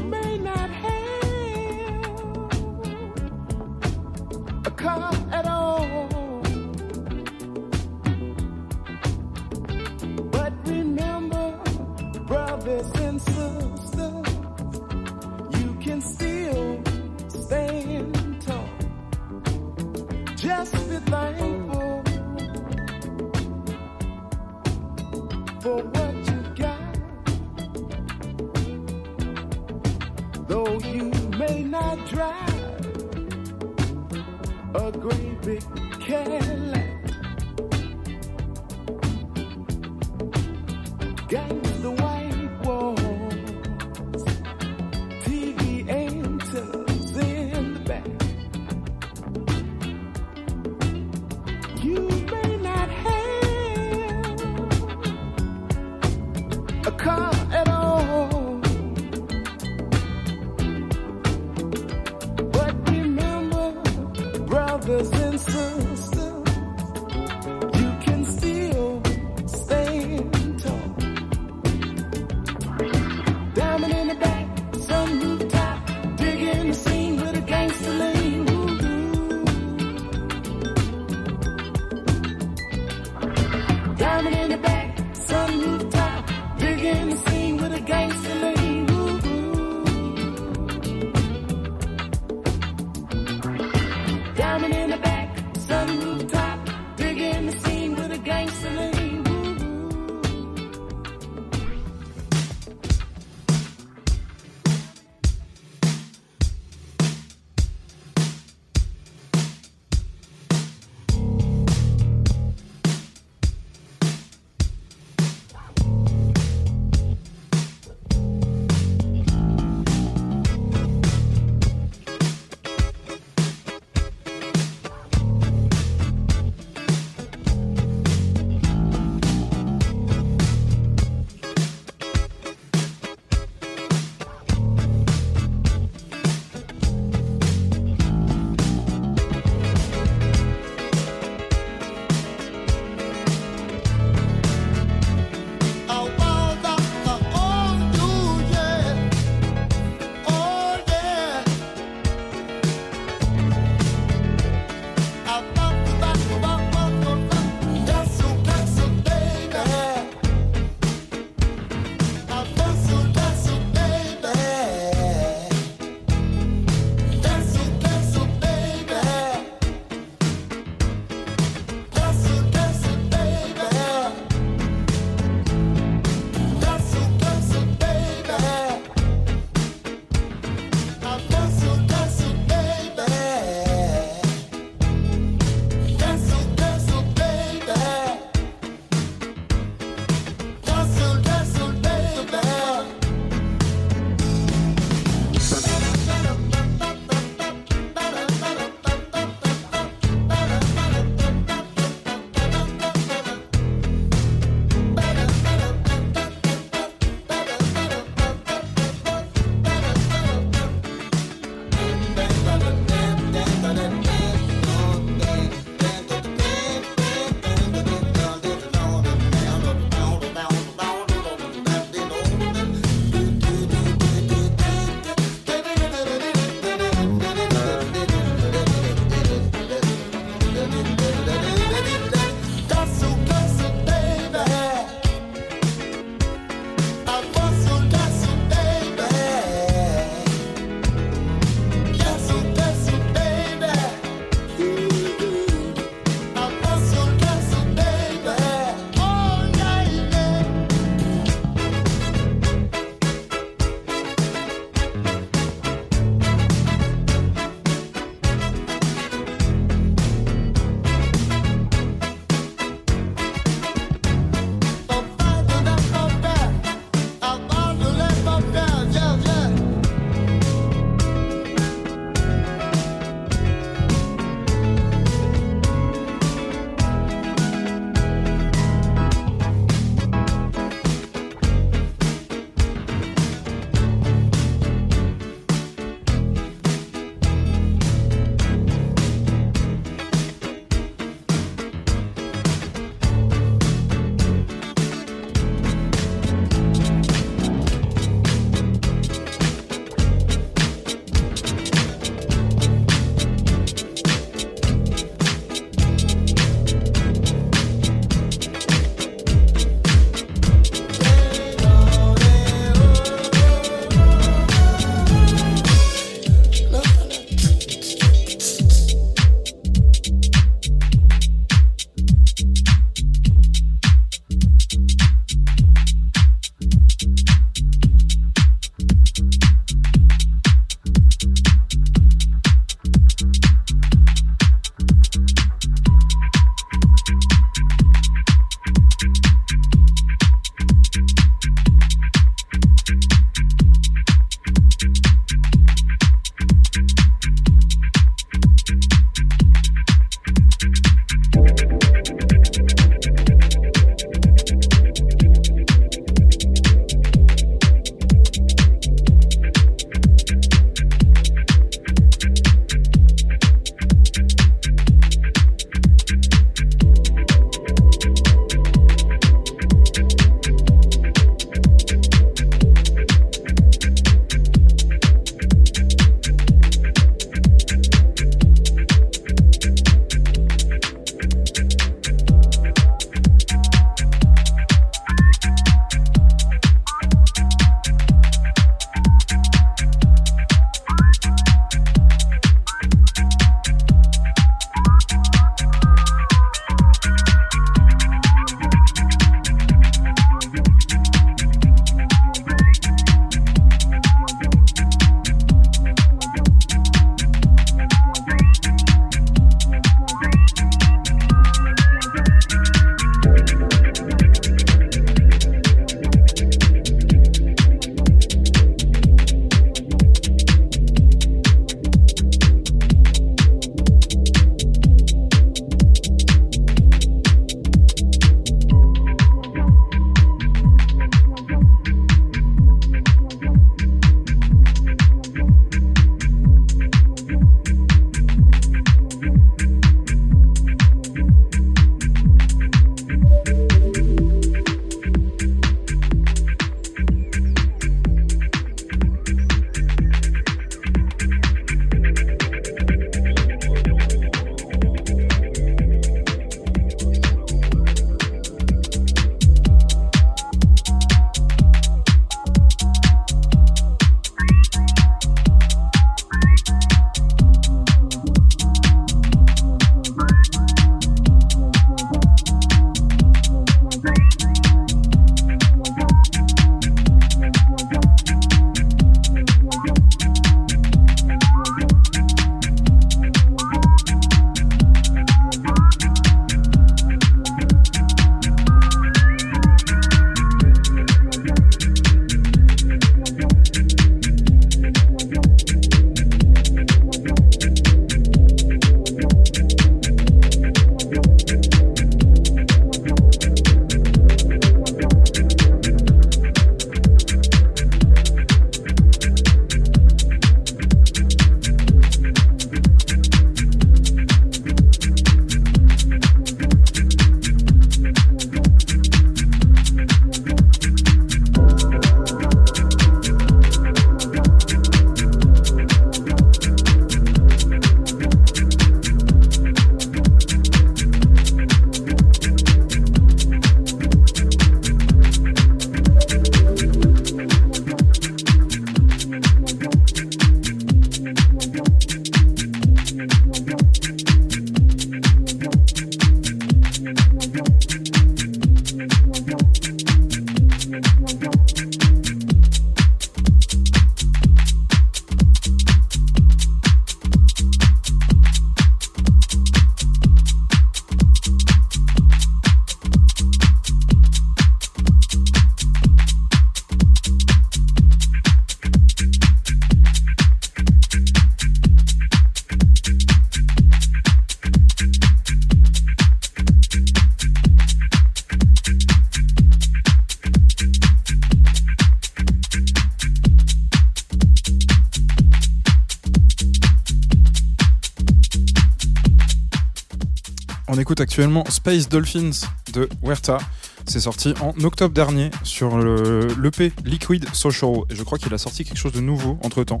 actuellement 591.20 591.64
Space 591.68 592.08
Dolphins 592.08 592.50
de 592.92 593.08
Huerta. 593.22 593.58
C'est 594.06 594.20
sorti 594.20 594.54
en 594.60 594.72
octobre 594.84 595.14
dernier 595.14 595.50
sur 595.62 595.98
le- 595.98 596.48
l'EP 596.60 596.92
Liquid 597.04 597.46
Social. 597.54 597.90
Et 598.10 598.16
je 598.16 598.22
crois 598.22 598.38
qu'il 598.38 598.52
a 598.54 598.58
sorti 598.58 598.84
quelque 598.84 598.96
chose 598.98 599.12
de 599.12 599.20
nouveau 599.20 599.58
entre 599.62 599.84
temps. 599.84 600.00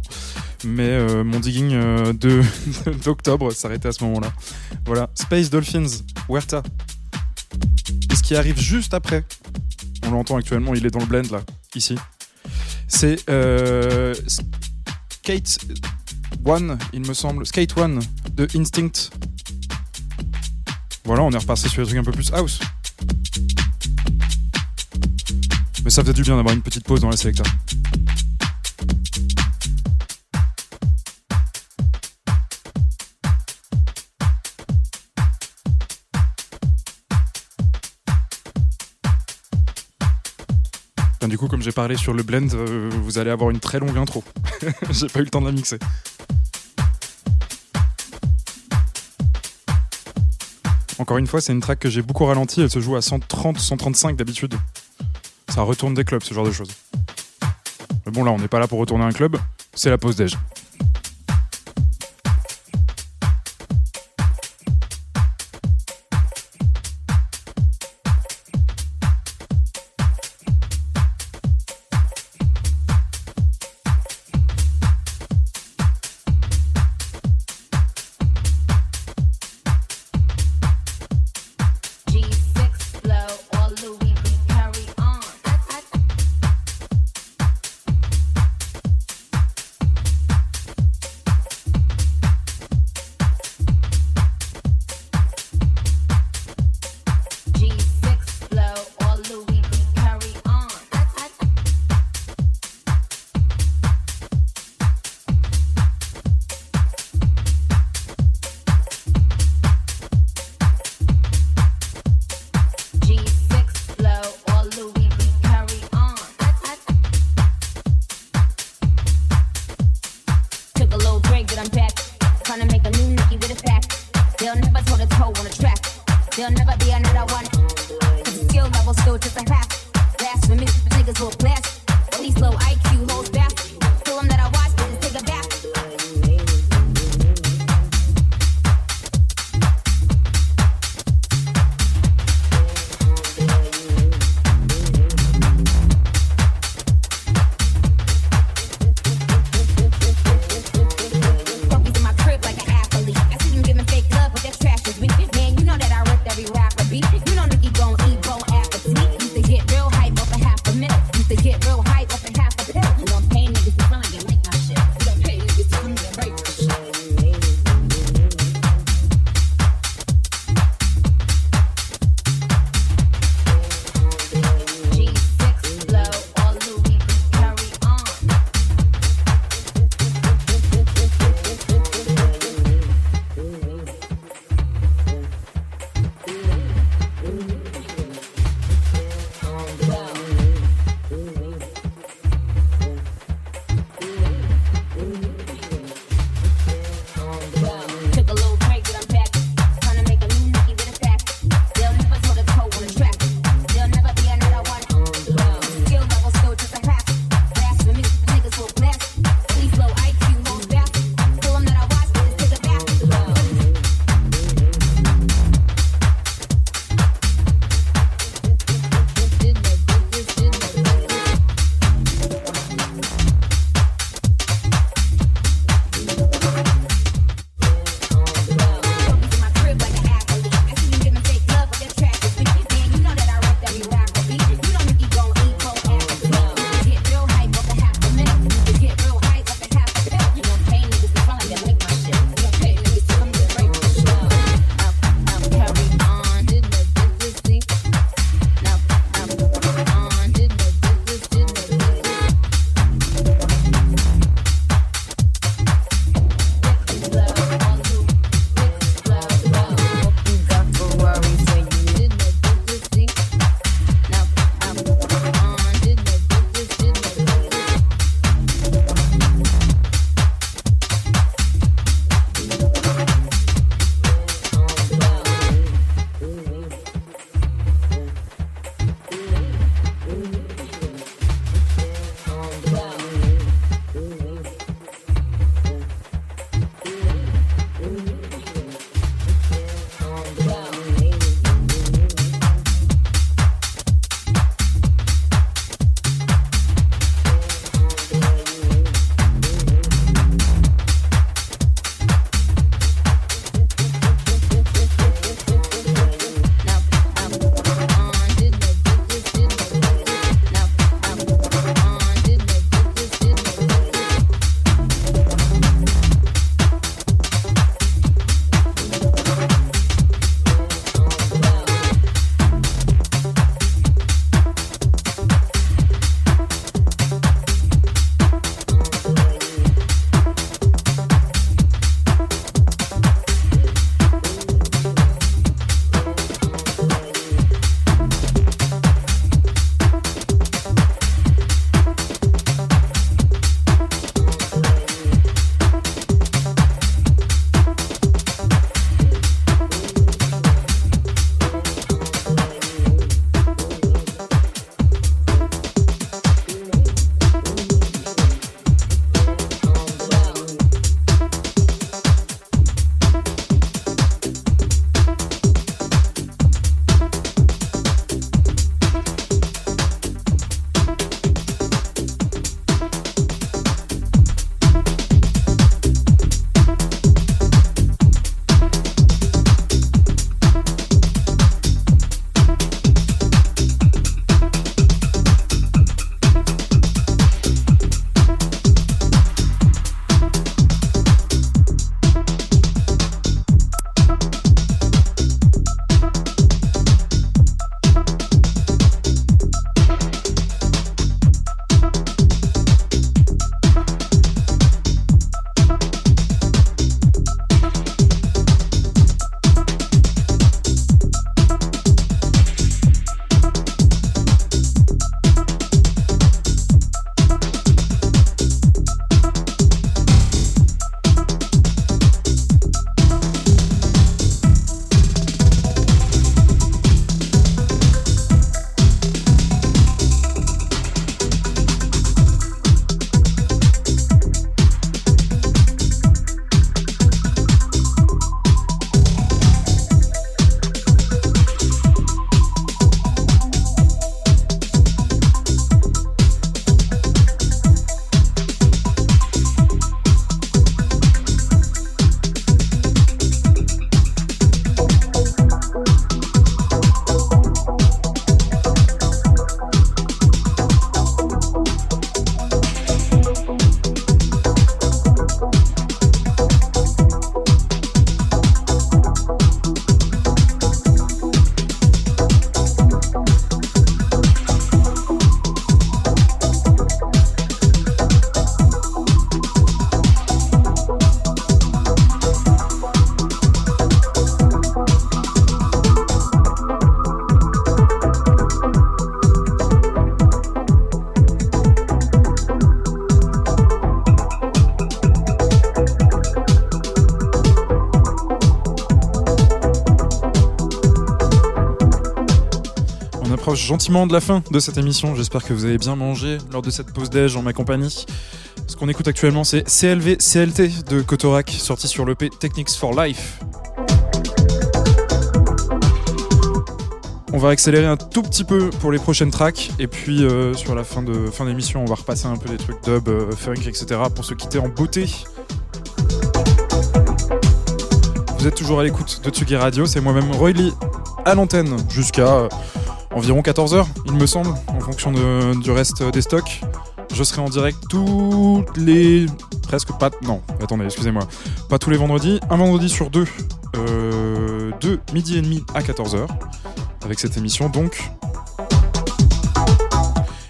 Mais 0.64 0.88
euh, 0.88 1.22
mon 1.22 1.38
digging 1.38 1.72
euh, 1.74 2.12
d'octobre 3.04 3.52
s'arrêtait 3.52 3.88
à 3.88 3.92
ce 3.92 4.02
moment-là. 4.04 4.32
Voilà, 4.86 5.10
Space 5.14 5.50
Dolphins, 5.50 5.86
Huerta. 6.28 6.62
Et 8.10 8.14
ce 8.14 8.22
qui 8.22 8.34
arrive 8.36 8.58
juste 8.58 8.94
après, 8.94 9.24
on 10.06 10.10
l'entend 10.12 10.36
actuellement, 10.36 10.74
il 10.74 10.86
est 10.86 10.90
dans 10.90 11.00
le 11.00 11.06
blend 11.06 11.30
là, 11.30 11.42
ici. 11.74 11.96
C'est 12.88 13.28
euh, 13.28 14.14
Skate 15.10 15.58
One, 16.44 16.78
il 16.92 17.06
me 17.06 17.12
semble. 17.14 17.46
Skate 17.46 17.76
One 17.76 18.00
de 18.32 18.48
Instinct. 18.56 19.09
Voilà, 21.10 21.24
on 21.24 21.32
est 21.32 21.38
reparti 21.38 21.68
sur 21.68 21.82
des 21.82 21.88
trucs 21.88 21.98
un 21.98 22.04
peu 22.04 22.12
plus 22.12 22.32
house. 22.32 22.60
Mais 25.82 25.90
ça 25.90 26.02
faisait 26.02 26.12
du 26.12 26.22
bien 26.22 26.36
d'avoir 26.36 26.54
une 26.54 26.62
petite 26.62 26.84
pause 26.84 27.00
dans 27.00 27.10
la 27.10 27.16
sélecta. 27.16 27.42
Du 41.26 41.36
coup, 41.36 41.48
comme 41.48 41.62
j'ai 41.62 41.72
parlé 41.72 41.96
sur 41.96 42.12
le 42.12 42.22
blend, 42.22 42.54
euh, 42.54 42.88
vous 43.02 43.18
allez 43.18 43.30
avoir 43.30 43.50
une 43.50 43.58
très 43.58 43.80
longue 43.80 43.98
intro. 43.98 44.22
j'ai 44.90 45.08
pas 45.08 45.18
eu 45.18 45.24
le 45.24 45.30
temps 45.30 45.40
de 45.40 45.46
la 45.46 45.52
mixer. 45.52 45.78
Encore 51.00 51.16
une 51.16 51.26
fois, 51.26 51.40
c'est 51.40 51.54
une 51.54 51.60
track 51.60 51.78
que 51.78 51.88
j'ai 51.88 52.02
beaucoup 52.02 52.26
ralenti. 52.26 52.60
Elle 52.60 52.68
se 52.68 52.78
joue 52.78 52.94
à 52.94 53.00
130, 53.00 53.58
135 53.58 54.16
d'habitude. 54.16 54.54
Ça 55.48 55.62
retourne 55.62 55.94
des 55.94 56.04
clubs, 56.04 56.22
ce 56.22 56.34
genre 56.34 56.44
de 56.44 56.52
choses. 56.52 56.68
Mais 58.04 58.12
bon, 58.12 58.22
là, 58.22 58.32
on 58.32 58.38
n'est 58.38 58.48
pas 58.48 58.58
là 58.58 58.68
pour 58.68 58.78
retourner 58.78 59.04
un 59.04 59.12
club. 59.12 59.38
C'est 59.72 59.88
la 59.88 59.96
pause 59.96 60.14
déj. 60.14 60.36
Gentiment 503.70 504.08
de 504.08 504.12
la 504.12 504.20
fin 504.20 504.42
de 504.50 504.58
cette 504.58 504.78
émission. 504.78 505.14
J'espère 505.14 505.44
que 505.44 505.52
vous 505.52 505.64
avez 505.64 505.78
bien 505.78 505.94
mangé 505.94 506.38
lors 506.50 506.60
de 506.60 506.70
cette 506.70 506.92
pause 506.92 507.08
déj 507.08 507.36
en 507.36 507.42
ma 507.42 507.52
compagnie. 507.52 508.04
Ce 508.66 508.74
qu'on 508.74 508.88
écoute 508.88 509.06
actuellement, 509.06 509.44
c'est 509.44 509.62
CLV 509.62 510.16
CLT 510.16 510.90
de 510.90 511.02
Kotorak, 511.02 511.50
sorti 511.50 511.86
sur 511.86 512.04
l'EP 512.04 512.30
Techniques 512.30 512.70
for 512.70 513.00
Life. 513.00 513.38
On 517.32 517.38
va 517.38 517.50
accélérer 517.50 517.86
un 517.86 517.96
tout 517.96 518.22
petit 518.22 518.42
peu 518.42 518.70
pour 518.80 518.90
les 518.90 518.98
prochaines 518.98 519.30
tracks 519.30 519.70
et 519.78 519.86
puis 519.86 520.24
euh, 520.24 520.52
sur 520.54 520.74
la 520.74 520.82
fin 520.82 521.04
de 521.04 521.30
fin 521.30 521.44
d'émission, 521.44 521.82
on 521.82 521.86
va 521.86 521.94
repasser 521.94 522.26
un 522.26 522.36
peu 522.36 522.48
des 522.48 522.56
trucs 522.56 522.82
dub, 522.82 523.08
euh, 523.08 523.30
funk, 523.30 523.68
etc. 523.68 524.00
pour 524.12 524.24
se 524.24 524.34
quitter 524.34 524.58
en 524.58 524.68
beauté. 524.68 525.06
Vous 528.36 528.48
êtes 528.48 528.56
toujours 528.56 528.80
à 528.80 528.82
l'écoute 528.82 529.20
de 529.22 529.30
Tsugi 529.30 529.54
Radio, 529.54 529.86
c'est 529.86 530.00
moi-même 530.00 530.32
Roy 530.32 530.50
Lee 530.50 530.72
à 531.24 531.36
l'antenne 531.36 531.76
jusqu'à 531.88 532.34
euh, 532.34 532.48
environ 533.20 533.42
14h, 533.42 533.84
il 534.06 534.14
me 534.14 534.24
semble, 534.24 534.48
en 534.68 534.80
fonction 534.80 535.12
du 535.12 535.70
reste 535.70 536.02
des 536.02 536.22
stocks. 536.22 536.62
Je 537.12 537.22
serai 537.22 537.42
en 537.42 537.50
direct 537.50 537.78
tous 537.90 538.64
les. 538.76 539.26
presque 539.62 539.92
pas. 539.98 540.08
Non, 540.22 540.40
attendez, 540.62 540.86
excusez-moi. 540.86 541.24
Pas 541.68 541.78
tous 541.78 541.90
les 541.90 541.98
vendredis, 541.98 542.40
un 542.48 542.56
vendredi 542.56 542.88
sur 542.88 543.10
deux, 543.10 543.26
euh, 543.76 544.70
de 544.80 545.00
midi 545.12 545.36
et 545.36 545.42
demi 545.42 545.62
à 545.74 545.82
14h, 545.82 546.26
avec 547.04 547.18
cette 547.20 547.36
émission 547.36 547.68
donc. 547.68 548.10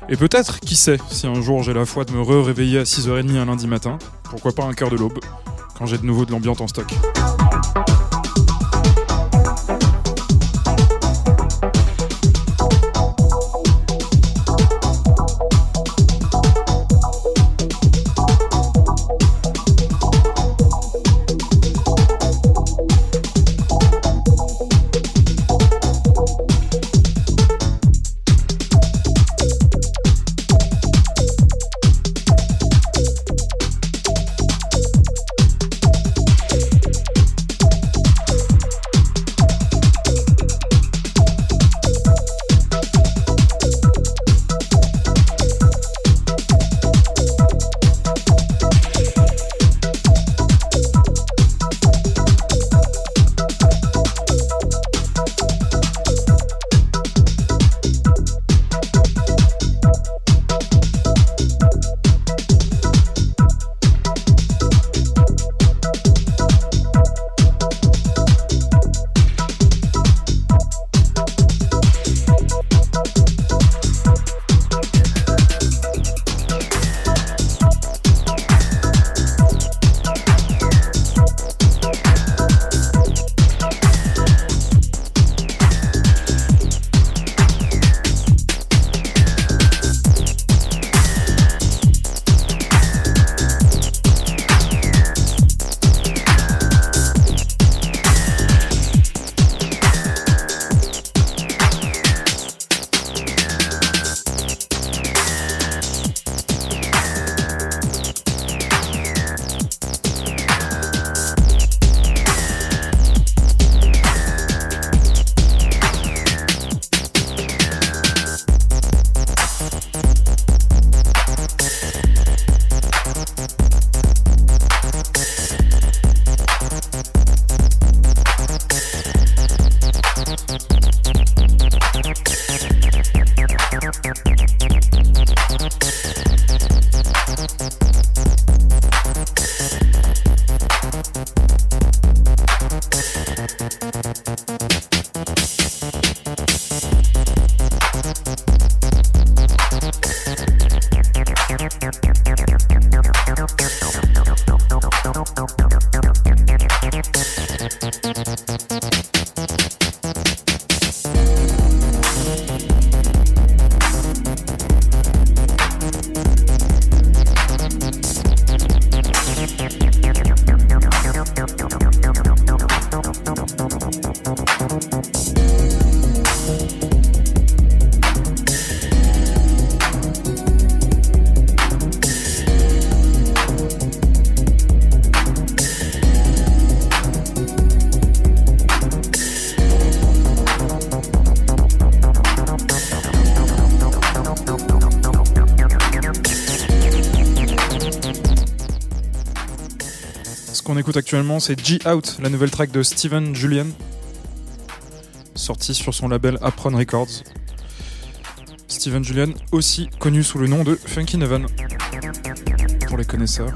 Et 0.09 0.17
peut-être, 0.17 0.61
qui 0.61 0.77
sait, 0.77 0.99
si 1.11 1.27
un 1.27 1.43
jour 1.43 1.65
j'ai 1.65 1.75
la 1.75 1.85
foi 1.85 2.05
de 2.05 2.13
me 2.13 2.23
re-réveiller 2.23 2.79
à 2.79 2.85
6h30 2.85 3.37
un 3.37 3.47
lundi 3.47 3.67
matin, 3.67 3.99
pourquoi 4.31 4.53
pas 4.53 4.65
un 4.65 4.75
cœur 4.75 4.91
de 4.91 4.97
l'aube, 4.97 5.19
quand 5.77 5.87
j'ai 5.87 5.99
de 5.99 6.07
nouveau 6.07 6.25
de 6.25 6.31
l'ambiance 6.31 6.61
en 6.61 6.69
stock. 6.69 6.95
Actuellement, 200.97 201.41
c'est 201.41 201.65
G 201.65 201.79
Out, 201.87 202.19
la 202.23 202.29
nouvelle 202.29 202.51
track 202.51 202.71
de 202.71 202.83
Steven 202.83 203.35
Julian, 203.35 203.67
sortie 205.35 205.75
sur 205.75 205.95
son 205.95 206.09
label 206.09 206.39
Apron 206.43 206.77
Records. 206.77 207.23
Steven 208.69 209.05
Julian, 209.05 209.33
aussi 209.53 209.89
connu 209.99 210.23
sous 210.23 210.39
le 210.39 210.47
nom 210.47 210.65
de 210.65 210.75
Funky 210.75 211.17
Neven, 211.17 211.47
pour 212.89 212.97
les 212.97 213.05
connaisseurs. 213.05 213.55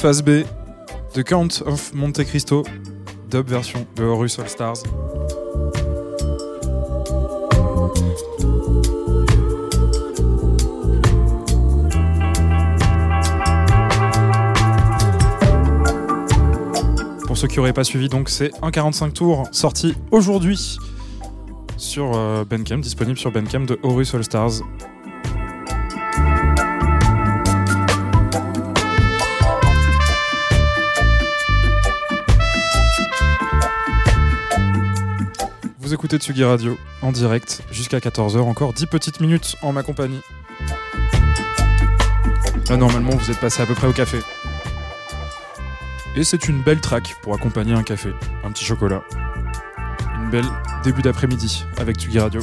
face 0.00 0.22
B, 0.22 0.46
The 1.12 1.22
Count 1.22 1.62
of 1.66 1.92
Monte 1.92 2.24
Cristo, 2.24 2.64
dub 3.28 3.46
version 3.46 3.86
de 3.96 4.04
Horus 4.04 4.38
All 4.38 4.48
Stars. 4.48 4.82
Pour 17.26 17.36
ceux 17.36 17.48
qui 17.48 17.58
n'auraient 17.58 17.74
pas 17.74 17.84
suivi, 17.84 18.08
donc 18.08 18.30
c'est 18.30 18.54
1,45 18.62 19.12
tours 19.12 19.48
sorti 19.52 19.94
aujourd'hui 20.10 20.78
sur 21.76 22.12
euh, 22.14 22.46
Bandcamp, 22.46 22.78
disponible 22.78 23.18
sur 23.18 23.30
Bandcamp 23.32 23.66
de 23.66 23.78
Horus 23.82 24.14
All 24.14 24.24
Stars. 24.24 24.62
écoutez 36.10 36.24
Tsugi 36.24 36.42
Radio 36.42 36.76
en 37.02 37.12
direct 37.12 37.62
jusqu'à 37.70 37.98
14h, 38.00 38.40
encore 38.40 38.72
10 38.72 38.86
petites 38.86 39.20
minutes 39.20 39.54
en 39.62 39.72
ma 39.72 39.84
compagnie. 39.84 40.20
Là, 42.68 42.76
normalement, 42.76 43.12
vous 43.12 43.30
êtes 43.30 43.38
passé 43.38 43.62
à 43.62 43.66
peu 43.66 43.76
près 43.76 43.86
au 43.86 43.92
café. 43.92 44.18
Et 46.16 46.24
c'est 46.24 46.48
une 46.48 46.62
belle 46.62 46.80
track 46.80 47.14
pour 47.22 47.32
accompagner 47.32 47.74
un 47.74 47.84
café, 47.84 48.10
un 48.42 48.50
petit 48.50 48.64
chocolat. 48.64 49.04
Une 50.16 50.30
belle 50.30 50.48
début 50.82 51.02
d'après-midi 51.02 51.64
avec 51.78 51.96
Tsugi 51.96 52.18
Radio. 52.18 52.40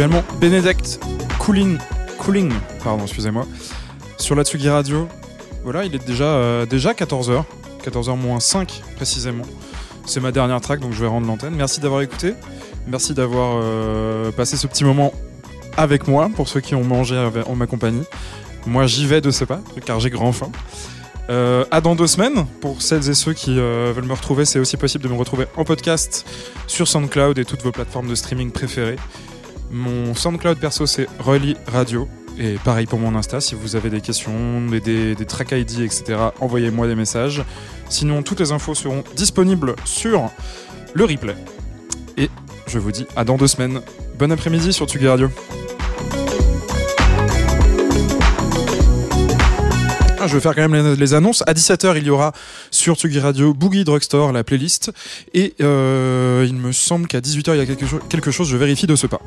Actuellement 0.00 0.24
Cooling, 1.38 1.78
Cooling 2.16 2.50
pardon, 2.82 3.02
excusez-moi, 3.02 3.46
sur 4.16 4.34
la 4.34 4.44
Tsugi 4.44 4.70
Radio. 4.70 5.06
Voilà, 5.62 5.84
il 5.84 5.94
est 5.94 6.06
déjà, 6.06 6.24
euh, 6.24 6.64
déjà 6.64 6.92
14h, 6.92 7.44
14h 7.84 8.16
moins 8.16 8.40
5 8.40 8.82
précisément. 8.96 9.44
C'est 10.06 10.20
ma 10.20 10.32
dernière 10.32 10.58
track, 10.62 10.80
donc 10.80 10.94
je 10.94 11.00
vais 11.00 11.06
rendre 11.06 11.26
l'antenne. 11.26 11.54
Merci 11.54 11.80
d'avoir 11.80 12.00
écouté. 12.00 12.32
Merci 12.86 13.12
d'avoir 13.12 13.60
euh, 13.62 14.32
passé 14.32 14.56
ce 14.56 14.66
petit 14.66 14.84
moment 14.84 15.12
avec 15.76 16.08
moi, 16.08 16.30
pour 16.34 16.48
ceux 16.48 16.60
qui 16.60 16.74
ont 16.74 16.84
mangé 16.84 17.18
en 17.46 17.54
ma 17.54 17.66
compagnie. 17.66 18.04
Moi, 18.66 18.86
j'y 18.86 19.06
vais 19.06 19.20
de 19.20 19.30
ce 19.30 19.44
pas, 19.44 19.60
car 19.84 20.00
j'ai 20.00 20.08
grand 20.08 20.32
faim. 20.32 20.50
Euh, 21.30 21.64
à 21.70 21.80
dans 21.80 21.94
deux 21.94 22.08
semaines, 22.08 22.44
pour 22.60 22.82
celles 22.82 23.08
et 23.08 23.14
ceux 23.14 23.34
qui 23.34 23.56
euh, 23.56 23.92
veulent 23.94 24.06
me 24.06 24.14
retrouver, 24.14 24.44
c'est 24.44 24.58
aussi 24.58 24.76
possible 24.76 25.04
de 25.04 25.08
me 25.08 25.16
retrouver 25.16 25.46
en 25.56 25.64
podcast 25.64 26.26
sur 26.66 26.88
SoundCloud 26.88 27.38
et 27.38 27.44
toutes 27.44 27.62
vos 27.62 27.70
plateformes 27.70 28.08
de 28.08 28.16
streaming 28.16 28.50
préférées. 28.50 28.96
Mon 29.70 30.14
SoundCloud 30.14 30.58
perso, 30.58 30.86
c'est 30.86 31.06
Rolly 31.20 31.56
Radio. 31.66 32.08
Et 32.38 32.54
pareil 32.64 32.86
pour 32.86 32.98
mon 32.98 33.14
Insta, 33.14 33.40
si 33.40 33.54
vous 33.54 33.76
avez 33.76 33.90
des 33.90 34.00
questions, 34.00 34.66
des, 34.70 34.80
des, 34.80 35.14
des 35.14 35.24
track 35.26 35.52
ID, 35.52 35.80
etc., 35.80 36.16
envoyez-moi 36.40 36.86
des 36.86 36.94
messages. 36.94 37.42
Sinon, 37.88 38.22
toutes 38.22 38.40
les 38.40 38.52
infos 38.52 38.74
seront 38.74 39.04
disponibles 39.14 39.76
sur 39.84 40.30
le 40.94 41.04
replay. 41.04 41.36
Et 42.16 42.30
je 42.66 42.78
vous 42.78 42.92
dis 42.92 43.06
à 43.14 43.24
dans 43.24 43.36
deux 43.36 43.46
semaines. 43.46 43.80
Bon 44.18 44.32
après-midi 44.32 44.72
sur 44.72 44.86
Tsugi 44.86 45.08
Radio. 45.08 45.28
Je 50.26 50.34
vais 50.34 50.40
faire 50.40 50.54
quand 50.54 50.68
même 50.68 50.94
les, 50.94 51.14
annonces. 51.14 51.42
À 51.46 51.52
17h, 51.52 51.96
il 51.96 52.04
y 52.04 52.10
aura 52.10 52.32
sur 52.70 52.96
Tsugi 52.96 53.18
Radio 53.20 53.54
Boogie 53.54 53.84
Drugstore, 53.84 54.32
la 54.32 54.44
playlist. 54.44 54.92
Et 55.34 55.54
euh, 55.60 56.44
il 56.48 56.54
me 56.54 56.72
semble 56.72 57.06
qu'à 57.06 57.20
18h, 57.20 57.54
il 57.54 57.58
y 57.58 57.60
a 57.60 57.66
quelque, 57.66 57.86
cho- 57.86 58.00
quelque 58.08 58.30
chose, 58.30 58.48
je 58.48 58.56
vérifie 58.56 58.86
de 58.86 58.96
ce 58.96 59.06
pas. 59.06 59.20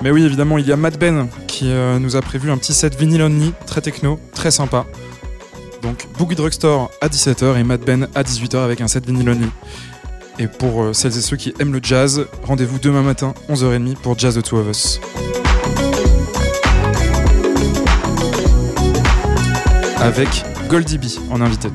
Mais 0.00 0.10
oui, 0.12 0.22
évidemment, 0.24 0.58
il 0.58 0.66
y 0.66 0.72
a 0.72 0.76
Matt 0.76 0.98
Ben 0.98 1.28
qui 1.46 1.70
euh, 1.70 1.98
nous 1.98 2.16
a 2.16 2.22
prévu 2.22 2.50
un 2.50 2.56
petit 2.56 2.72
set 2.72 2.98
vinyl 2.98 3.22
only, 3.22 3.52
très 3.66 3.80
techno, 3.80 4.20
très 4.32 4.50
sympa. 4.50 4.86
Donc 5.82 6.06
Boogie 6.18 6.36
Drugstore 6.36 6.90
à 7.00 7.08
17h 7.08 7.58
et 7.58 7.64
Matt 7.64 7.82
Ben 7.84 8.08
à 8.14 8.22
18h 8.22 8.58
avec 8.58 8.80
un 8.80 8.88
set 8.88 9.06
vinyl 9.06 9.28
only. 9.28 9.48
Et 10.40 10.46
pour 10.46 10.82
euh, 10.82 10.92
celles 10.92 11.16
et 11.16 11.20
ceux 11.20 11.36
qui 11.36 11.52
aiment 11.58 11.72
le 11.72 11.80
jazz, 11.82 12.26
rendez-vous 12.44 12.78
demain 12.78 13.02
matin, 13.02 13.34
11h30 13.48 13.96
pour 13.96 14.16
Jazz 14.18 14.36
the 14.36 14.42
Two 14.42 14.58
of 14.58 14.68
Us. 14.68 15.00
Avec 20.00 20.44
Goldie 20.68 20.98
B 20.98 21.06
en 21.30 21.40
invité. 21.40 21.68